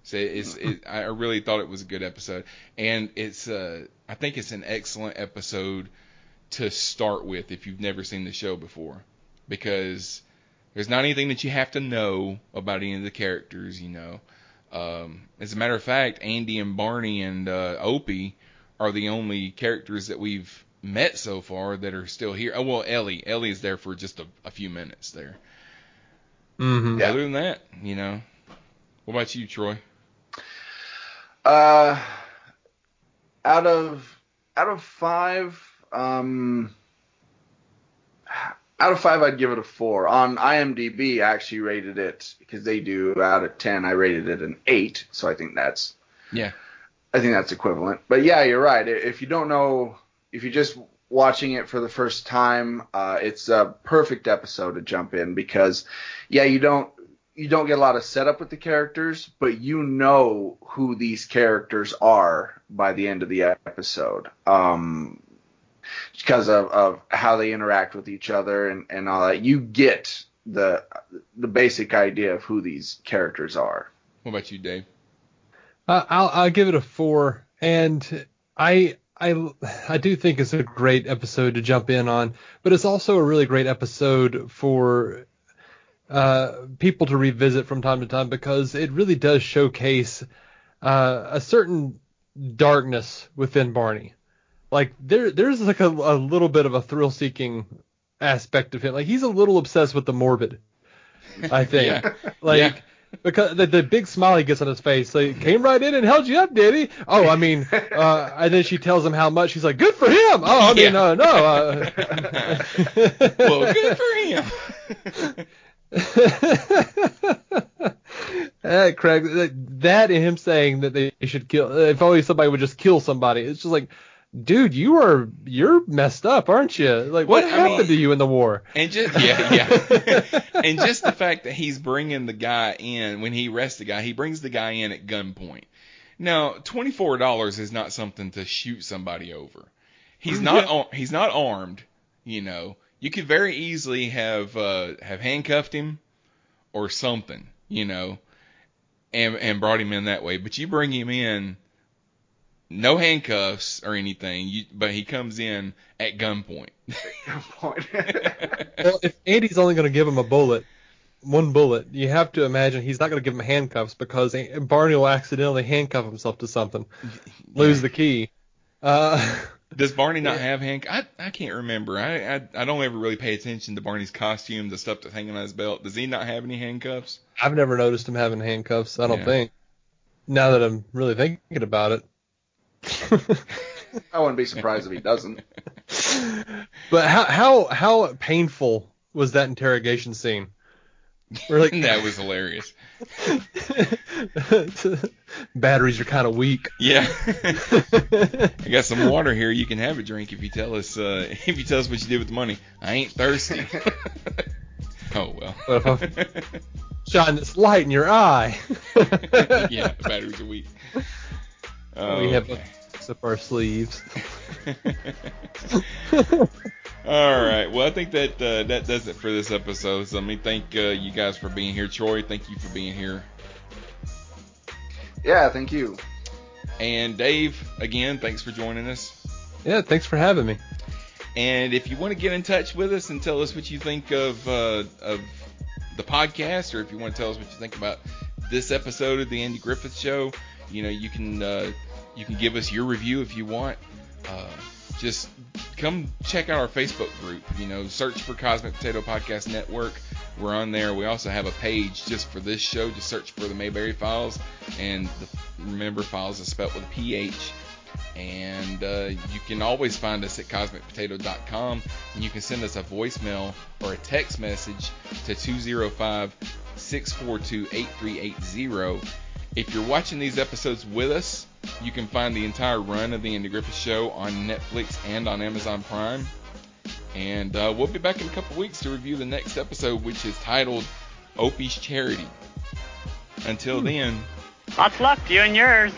So 0.04 0.16
it's, 0.16 0.56
it, 0.56 0.82
I 0.86 1.02
really 1.02 1.40
thought 1.40 1.60
it 1.60 1.68
was 1.68 1.82
a 1.82 1.84
good 1.84 2.02
episode, 2.02 2.44
and 2.76 3.10
it's, 3.14 3.46
uh, 3.46 3.86
I 4.08 4.14
think 4.14 4.36
it's 4.36 4.50
an 4.50 4.64
excellent 4.66 5.16
episode 5.16 5.88
to 6.50 6.70
start 6.70 7.24
with 7.24 7.52
if 7.52 7.66
you've 7.66 7.80
never 7.80 8.02
seen 8.02 8.24
the 8.24 8.32
show 8.32 8.56
before, 8.56 9.04
because 9.48 10.20
there's 10.74 10.88
not 10.88 11.04
anything 11.04 11.28
that 11.28 11.44
you 11.44 11.50
have 11.50 11.70
to 11.72 11.80
know 11.80 12.40
about 12.52 12.78
any 12.78 12.94
of 12.94 13.04
the 13.04 13.12
characters, 13.12 13.80
you 13.80 13.88
know. 13.88 14.20
Um, 14.72 15.28
as 15.38 15.52
a 15.52 15.56
matter 15.56 15.74
of 15.74 15.82
fact, 15.82 16.22
Andy 16.22 16.58
and 16.58 16.76
Barney 16.76 17.22
and 17.22 17.48
uh, 17.48 17.76
Opie 17.80 18.34
are 18.80 18.90
the 18.92 19.10
only 19.10 19.50
characters 19.50 20.08
that 20.08 20.18
we've 20.18 20.64
met 20.82 21.18
so 21.18 21.40
far 21.40 21.76
that 21.76 21.94
are 21.94 22.06
still 22.06 22.32
here. 22.32 22.52
Oh 22.54 22.62
well, 22.62 22.84
Ellie. 22.86 23.24
Ellie 23.26 23.50
is 23.50 23.60
there 23.60 23.76
for 23.76 23.94
just 23.94 24.18
a, 24.20 24.26
a 24.44 24.50
few 24.50 24.70
minutes 24.70 25.10
there. 25.10 25.36
hmm 26.58 26.98
Yeah. 26.98 27.10
Other 27.10 27.22
than 27.22 27.32
that, 27.32 27.60
you 27.82 27.94
know. 27.96 28.22
What 29.04 29.14
about 29.14 29.34
you, 29.34 29.46
Troy? 29.46 29.78
Uh, 31.44 32.00
out 33.44 33.66
of 33.66 34.18
out 34.56 34.68
of 34.68 34.82
five, 34.82 35.60
um, 35.92 36.74
out 38.82 38.92
of 38.92 38.98
five, 39.00 39.22
I'd 39.22 39.38
give 39.38 39.52
it 39.52 39.58
a 39.58 39.62
four. 39.62 40.08
On 40.08 40.36
IMDb, 40.36 41.18
I 41.18 41.32
actually 41.32 41.60
rated 41.60 41.98
it 41.98 42.34
because 42.40 42.64
they 42.64 42.80
do 42.80 43.22
out 43.22 43.44
of 43.44 43.56
ten. 43.56 43.84
I 43.84 43.92
rated 43.92 44.28
it 44.28 44.42
an 44.42 44.56
eight, 44.66 45.06
so 45.12 45.28
I 45.28 45.34
think 45.34 45.54
that's 45.54 45.94
Yeah. 46.32 46.50
I 47.14 47.20
think 47.20 47.32
that's 47.32 47.52
equivalent. 47.52 48.00
But 48.08 48.24
yeah, 48.24 48.42
you're 48.42 48.60
right. 48.60 48.88
If 48.88 49.22
you 49.22 49.28
don't 49.28 49.48
know, 49.48 49.98
if 50.32 50.42
you're 50.42 50.52
just 50.52 50.76
watching 51.08 51.52
it 51.52 51.68
for 51.68 51.78
the 51.78 51.88
first 51.88 52.26
time, 52.26 52.82
uh, 52.92 53.18
it's 53.22 53.48
a 53.48 53.76
perfect 53.84 54.26
episode 54.26 54.74
to 54.74 54.80
jump 54.80 55.14
in 55.14 55.34
because, 55.34 55.84
yeah, 56.28 56.44
you 56.44 56.58
don't 56.58 56.90
you 57.34 57.48
don't 57.48 57.66
get 57.66 57.78
a 57.78 57.80
lot 57.80 57.96
of 57.96 58.02
setup 58.02 58.40
with 58.40 58.50
the 58.50 58.56
characters, 58.56 59.30
but 59.38 59.60
you 59.60 59.82
know 59.82 60.58
who 60.60 60.96
these 60.96 61.24
characters 61.24 61.94
are 62.00 62.60
by 62.68 62.92
the 62.92 63.06
end 63.06 63.22
of 63.22 63.28
the 63.28 63.42
episode. 63.44 64.28
Um, 64.46 65.22
because 66.16 66.48
of, 66.48 66.66
of 66.66 67.00
how 67.08 67.36
they 67.36 67.52
interact 67.52 67.94
with 67.94 68.08
each 68.08 68.30
other 68.30 68.68
and, 68.68 68.86
and 68.90 69.08
all 69.08 69.26
that. 69.26 69.42
You 69.42 69.60
get 69.60 70.24
the 70.46 70.84
the 71.36 71.48
basic 71.48 71.94
idea 71.94 72.34
of 72.34 72.42
who 72.42 72.60
these 72.60 73.00
characters 73.04 73.56
are. 73.56 73.90
What 74.22 74.30
about 74.30 74.50
you, 74.50 74.58
Dave? 74.58 74.84
Uh, 75.86 76.04
I'll 76.08 76.30
I'll 76.32 76.50
give 76.50 76.68
it 76.68 76.74
a 76.74 76.80
four, 76.80 77.46
and 77.60 78.26
I 78.56 78.96
I 79.18 79.50
I 79.88 79.98
do 79.98 80.16
think 80.16 80.40
it's 80.40 80.52
a 80.52 80.62
great 80.62 81.06
episode 81.06 81.54
to 81.54 81.62
jump 81.62 81.90
in 81.90 82.08
on, 82.08 82.34
but 82.62 82.72
it's 82.72 82.84
also 82.84 83.18
a 83.18 83.22
really 83.22 83.46
great 83.46 83.66
episode 83.66 84.50
for 84.50 85.26
uh, 86.10 86.66
people 86.78 87.06
to 87.06 87.16
revisit 87.16 87.66
from 87.66 87.82
time 87.82 88.00
to 88.00 88.06
time 88.06 88.28
because 88.28 88.74
it 88.74 88.92
really 88.92 89.14
does 89.14 89.42
showcase 89.42 90.22
uh, 90.82 91.26
a 91.30 91.40
certain 91.40 92.00
darkness 92.56 93.28
within 93.36 93.72
Barney. 93.72 94.14
Like 94.72 94.94
there 94.98 95.30
there's 95.30 95.60
like 95.60 95.78
a, 95.80 95.86
a 95.86 96.16
little 96.16 96.48
bit 96.48 96.66
of 96.66 96.74
a 96.74 96.82
thrill-seeking 96.82 97.66
aspect 98.20 98.74
of 98.74 98.82
him. 98.82 98.94
Like 98.94 99.06
he's 99.06 99.22
a 99.22 99.28
little 99.28 99.58
obsessed 99.58 99.94
with 99.94 100.06
the 100.06 100.12
morbid. 100.14 100.58
I 101.50 101.64
think. 101.66 101.86
Yeah. 102.04 102.14
Like 102.40 102.58
Yeah. 102.58 102.72
because 103.22 103.54
the, 103.54 103.66
the 103.66 103.82
big 103.82 104.06
smile 104.06 104.38
he 104.38 104.44
gets 104.44 104.62
on 104.62 104.68
his 104.68 104.80
face, 104.80 105.14
like 105.14 105.40
came 105.42 105.62
right 105.62 105.82
in 105.82 105.94
and 105.94 106.06
held 106.06 106.26
you 106.26 106.38
up, 106.38 106.54
did 106.54 106.74
he? 106.74 106.88
Oh, 107.06 107.28
I 107.28 107.36
mean, 107.36 107.68
uh, 107.70 108.30
and 108.38 108.52
then 108.54 108.62
she 108.64 108.78
tells 108.78 109.04
him 109.04 109.12
how 109.12 109.28
much. 109.28 109.50
She's 109.50 109.62
like, 109.64 109.76
good 109.76 109.94
for 109.94 110.08
him. 110.08 110.40
Oh, 110.42 110.70
I 110.70 110.74
mean, 110.74 110.94
Yeah. 110.94 111.02
uh, 111.02 111.14
no. 111.16 111.24
Uh, 111.24 111.90
well, 113.38 113.72
good 113.74 113.98
for 113.98 114.14
him. 114.24 115.46
Uh, 118.64 118.92
Craig, 118.96 119.24
that, 119.24 119.50
that 119.80 120.10
and 120.12 120.22
him 120.22 120.36
saying 120.36 120.80
that 120.80 120.92
they 120.92 121.10
should 121.22 121.48
kill. 121.48 121.76
If 121.76 122.00
only 122.00 122.22
somebody 122.22 122.48
would 122.48 122.60
just 122.60 122.78
kill 122.78 123.00
somebody. 123.00 123.40
It's 123.40 123.62
just 123.62 123.72
like, 123.72 123.88
dude, 124.38 124.74
you 124.74 124.96
are 124.96 125.28
you're 125.44 125.84
messed 125.86 126.24
up, 126.26 126.48
aren't 126.48 126.78
you? 126.78 126.90
Like, 126.92 127.28
what, 127.28 127.44
What- 127.44 127.52
I 127.52 127.56
happened 127.56 127.78
mean- 127.78 127.86
to 127.88 127.94
you 127.94 128.12
in 128.12 128.18
the 128.18 128.26
war? 128.26 128.62
And 128.74 128.90
just 128.90 129.18
yeah, 129.20 129.52
yeah. 129.54 130.40
and 130.54 130.78
just 130.78 131.02
the 131.02 131.12
fact 131.12 131.44
that 131.44 131.52
he's 131.52 131.78
bringing 131.78 132.26
the 132.26 132.32
guy 132.32 132.74
in 132.78 133.20
when 133.20 133.32
he 133.32 133.48
arrests 133.48 133.78
the 133.78 133.84
guy, 133.84 134.02
he 134.02 134.12
brings 134.12 134.40
the 134.40 134.50
guy 134.50 134.70
in 134.72 134.92
at 134.92 135.06
gunpoint. 135.06 135.64
Now, 136.18 136.52
twenty 136.64 136.90
four 136.90 137.16
dollars 137.18 137.58
is 137.58 137.72
not 137.72 137.92
something 137.92 138.30
to 138.32 138.44
shoot 138.44 138.84
somebody 138.84 139.32
over. 139.32 139.64
He's 140.18 140.40
not 140.40 140.66
ar- 140.68 140.88
he's 140.92 141.10
not 141.10 141.30
armed. 141.30 141.82
You 142.24 142.42
know, 142.42 142.76
you 143.00 143.10
could 143.10 143.26
very 143.26 143.56
easily 143.56 144.08
have 144.10 144.56
uh, 144.56 144.94
have 145.02 145.20
handcuffed 145.20 145.72
him 145.72 145.98
or 146.72 146.88
something. 146.90 147.48
You 147.68 147.86
know, 147.86 148.18
and 149.12 149.34
and 149.36 149.58
brought 149.60 149.80
him 149.80 149.92
in 149.92 150.04
that 150.04 150.22
way. 150.22 150.36
But 150.36 150.56
you 150.58 150.68
bring 150.68 150.92
him 150.92 151.10
in. 151.10 151.56
No 152.72 152.96
handcuffs 152.96 153.82
or 153.84 153.94
anything, 153.94 154.48
you, 154.48 154.64
but 154.72 154.90
he 154.90 155.04
comes 155.04 155.38
in 155.38 155.74
at 156.00 156.18
gunpoint. 156.18 156.70
Point. 157.56 157.86
Well, 158.82 158.98
if 159.02 159.14
Andy's 159.26 159.58
only 159.58 159.74
going 159.74 159.84
to 159.84 159.90
give 159.90 160.08
him 160.08 160.18
a 160.18 160.24
bullet, 160.24 160.64
one 161.20 161.52
bullet, 161.52 161.86
you 161.92 162.08
have 162.08 162.32
to 162.32 162.44
imagine 162.44 162.82
he's 162.82 162.98
not 162.98 163.10
going 163.10 163.22
to 163.22 163.24
give 163.24 163.34
him 163.38 163.44
handcuffs 163.44 163.94
because 163.94 164.34
Barney 164.60 164.96
will 164.96 165.06
accidentally 165.06 165.62
handcuff 165.62 166.04
himself 166.04 166.38
to 166.38 166.48
something, 166.48 166.86
lose 167.54 167.80
the 167.82 167.90
key. 167.90 168.30
Uh, 168.82 169.36
Does 169.76 169.92
Barney 169.92 170.20
not 170.20 170.38
have 170.38 170.60
hand? 170.60 170.86
I 170.90 171.04
I 171.18 171.30
can't 171.30 171.54
remember. 171.56 171.96
I, 171.98 172.34
I 172.36 172.48
I 172.54 172.64
don't 172.64 172.82
ever 172.82 172.98
really 172.98 173.16
pay 173.16 173.34
attention 173.34 173.76
to 173.76 173.80
Barney's 173.80 174.10
costume, 174.10 174.68
the 174.68 174.78
stuff 174.78 175.02
that's 175.02 175.14
hanging 175.14 175.36
on 175.36 175.42
his 175.42 175.52
belt. 175.52 175.84
Does 175.84 175.94
he 175.94 176.06
not 176.06 176.26
have 176.26 176.42
any 176.42 176.56
handcuffs? 176.58 177.20
I've 177.40 177.54
never 177.54 177.76
noticed 177.76 178.08
him 178.08 178.16
having 178.16 178.40
handcuffs. 178.40 178.98
I 178.98 179.06
don't 179.06 179.18
Yeah. 179.20 179.24
think. 179.24 179.50
Now 180.26 180.50
that 180.52 180.62
I'm 180.62 180.84
really 180.92 181.14
thinking 181.14 181.62
about 181.62 181.92
it. 181.92 182.04
I 184.12 184.18
wouldn't 184.18 184.36
be 184.36 184.46
surprised 184.46 184.86
if 184.86 184.92
he 184.92 184.98
doesn't. 184.98 185.40
But 186.90 187.08
how 187.08 187.24
how 187.24 187.64
how 187.66 188.14
painful 188.14 188.88
was 189.12 189.32
that 189.32 189.48
interrogation 189.48 190.14
scene? 190.14 190.48
We're 191.48 191.60
like 191.60 191.72
that 191.82 192.02
was 192.02 192.16
hilarious. 192.16 192.72
batteries 195.54 196.00
are 196.00 196.04
kind 196.04 196.26
of 196.26 196.36
weak. 196.36 196.68
Yeah. 196.78 197.06
I 197.26 198.68
got 198.70 198.84
some 198.84 199.10
water 199.10 199.34
here. 199.34 199.50
You 199.50 199.66
can 199.66 199.78
have 199.78 199.98
a 199.98 200.02
drink 200.02 200.32
if 200.32 200.42
you 200.42 200.50
tell 200.50 200.74
us 200.74 200.98
uh, 200.98 201.26
if 201.28 201.58
you 201.58 201.64
tell 201.64 201.78
us 201.78 201.88
what 201.88 202.02
you 202.02 202.08
did 202.08 202.18
with 202.18 202.28
the 202.28 202.34
money. 202.34 202.58
I 202.80 202.94
ain't 202.94 203.12
thirsty. 203.12 203.66
oh 205.14 205.34
well. 205.38 205.54
What 205.66 206.44
shine 207.08 207.36
this 207.36 207.56
light 207.56 207.82
in 207.82 207.90
your 207.90 208.10
eye? 208.10 208.58
yeah, 209.70 209.92
batteries 210.00 210.40
are 210.40 210.46
weak. 210.46 210.66
Oh, 211.96 212.20
we 212.20 212.30
have 212.30 212.50
okay. 212.50 212.62
Up 213.10 213.24
our 213.24 213.36
sleeves. 213.36 214.02
All 217.04 217.44
right. 217.44 217.66
Well, 217.66 217.86
I 217.86 217.90
think 217.90 218.12
that 218.12 218.40
uh, 218.40 218.62
that 218.64 218.86
does 218.86 219.08
it 219.08 219.16
for 219.16 219.30
this 219.30 219.50
episode. 219.50 220.06
So 220.08 220.16
let 220.16 220.24
me 220.24 220.36
thank 220.36 220.76
uh, 220.76 220.90
you 220.90 221.10
guys 221.10 221.36
for 221.36 221.48
being 221.48 221.74
here. 221.74 221.88
Troy, 221.88 222.22
thank 222.22 222.48
you 222.48 222.56
for 222.56 222.72
being 222.72 222.94
here. 222.94 223.24
Yeah, 225.24 225.48
thank 225.48 225.72
you. 225.72 225.96
And 226.80 227.16
Dave, 227.16 227.68
again, 227.80 228.18
thanks 228.18 228.42
for 228.42 228.50
joining 228.50 228.88
us. 228.88 229.26
Yeah, 229.64 229.82
thanks 229.82 230.06
for 230.06 230.16
having 230.16 230.46
me. 230.46 230.58
And 231.36 231.72
if 231.72 231.88
you 231.88 231.96
want 231.96 232.12
to 232.12 232.18
get 232.18 232.32
in 232.32 232.42
touch 232.42 232.74
with 232.74 232.92
us 232.92 233.10
and 233.10 233.22
tell 233.22 233.40
us 233.40 233.54
what 233.54 233.70
you 233.70 233.78
think 233.78 234.10
of 234.10 234.46
uh, 234.46 234.84
of 235.00 235.20
the 235.96 236.02
podcast, 236.02 236.74
or 236.74 236.80
if 236.80 236.92
you 236.92 236.98
want 236.98 237.14
to 237.16 237.22
tell 237.22 237.30
us 237.30 237.36
what 237.38 237.46
you 237.50 237.58
think 237.58 237.76
about 237.76 237.98
this 238.50 238.70
episode 238.70 239.20
of 239.20 239.30
the 239.30 239.42
Andy 239.42 239.58
Griffith 239.58 239.96
Show, 239.96 240.32
you 240.70 240.82
know, 240.82 240.88
you 240.88 241.08
can 241.08 241.42
uh, 241.42 241.72
you 242.14 242.24
can 242.24 242.36
give 242.36 242.56
us 242.56 242.72
your 242.72 242.84
review 242.84 243.20
if 243.20 243.36
you 243.36 243.44
want. 243.44 243.78
Uh, 244.28 244.46
just 244.98 245.28
come 245.76 246.06
check 246.24 246.48
out 246.48 246.58
our 246.58 246.68
Facebook 246.68 247.10
group. 247.20 247.42
You 247.58 247.66
know, 247.66 247.86
search 247.86 248.22
for 248.22 248.34
Cosmic 248.34 248.74
Potato 248.74 249.00
Podcast 249.00 249.52
Network. 249.52 249.92
We're 250.38 250.54
on 250.54 250.70
there. 250.72 250.94
We 250.94 251.06
also 251.06 251.30
have 251.30 251.46
a 251.46 251.50
page 251.52 252.06
just 252.06 252.28
for 252.28 252.40
this 252.40 252.60
show. 252.60 252.90
Just 252.90 253.08
search 253.08 253.32
for 253.32 253.42
the 253.42 253.54
Mayberry 253.54 253.92
Files, 253.92 254.38
and 254.78 255.06
the, 255.06 255.28
remember, 255.58 256.02
files 256.02 256.40
is 256.40 256.48
spelled 256.48 256.74
with 256.74 256.84
a 256.84 256.88
PH. 256.88 257.52
And 258.16 258.82
uh, 258.82 259.10
you 259.32 259.40
can 259.46 259.62
always 259.62 259.96
find 259.96 260.24
us 260.24 260.38
at 260.38 260.46
cosmicpotato.com, 260.46 261.82
and 262.14 262.24
you 262.24 262.30
can 262.30 262.40
send 262.40 262.62
us 262.62 262.76
a 262.76 262.82
voicemail 262.82 263.54
or 263.82 263.94
a 263.94 263.96
text 263.98 264.38
message 264.38 264.90
to 265.24 265.34
205 265.34 266.34
642 266.76 267.68
8380. 267.76 269.08
If 269.54 269.74
you're 269.74 269.86
watching 269.86 270.18
these 270.18 270.38
episodes 270.38 270.86
with 270.86 271.10
us, 271.10 271.46
you 271.82 271.92
can 271.92 272.06
find 272.06 272.34
the 272.34 272.44
entire 272.44 272.80
run 272.80 273.12
of 273.12 273.20
the 273.22 273.34
Andy 273.34 273.50
Griffith 273.50 273.74
Show 273.74 274.10
on 274.12 274.32
Netflix 274.48 274.96
and 275.06 275.28
on 275.28 275.42
Amazon 275.42 275.82
Prime. 275.82 276.26
And 277.14 277.54
uh, 277.54 277.74
we'll 277.76 277.86
be 277.86 277.98
back 277.98 278.20
in 278.22 278.26
a 278.26 278.30
couple 278.30 278.56
weeks 278.56 278.80
to 278.80 278.90
review 278.90 279.16
the 279.16 279.26
next 279.26 279.58
episode, 279.58 280.02
which 280.02 280.24
is 280.24 280.38
titled 280.38 280.84
Opie's 281.36 281.74
Charity. 281.74 282.26
Until 283.44 283.82
then, 283.82 284.18
Lots 284.78 284.94
of 284.94 285.00
luck 285.02 285.26
to 285.26 285.34
you 285.34 285.40
and 285.40 285.54
yours. 285.54 285.92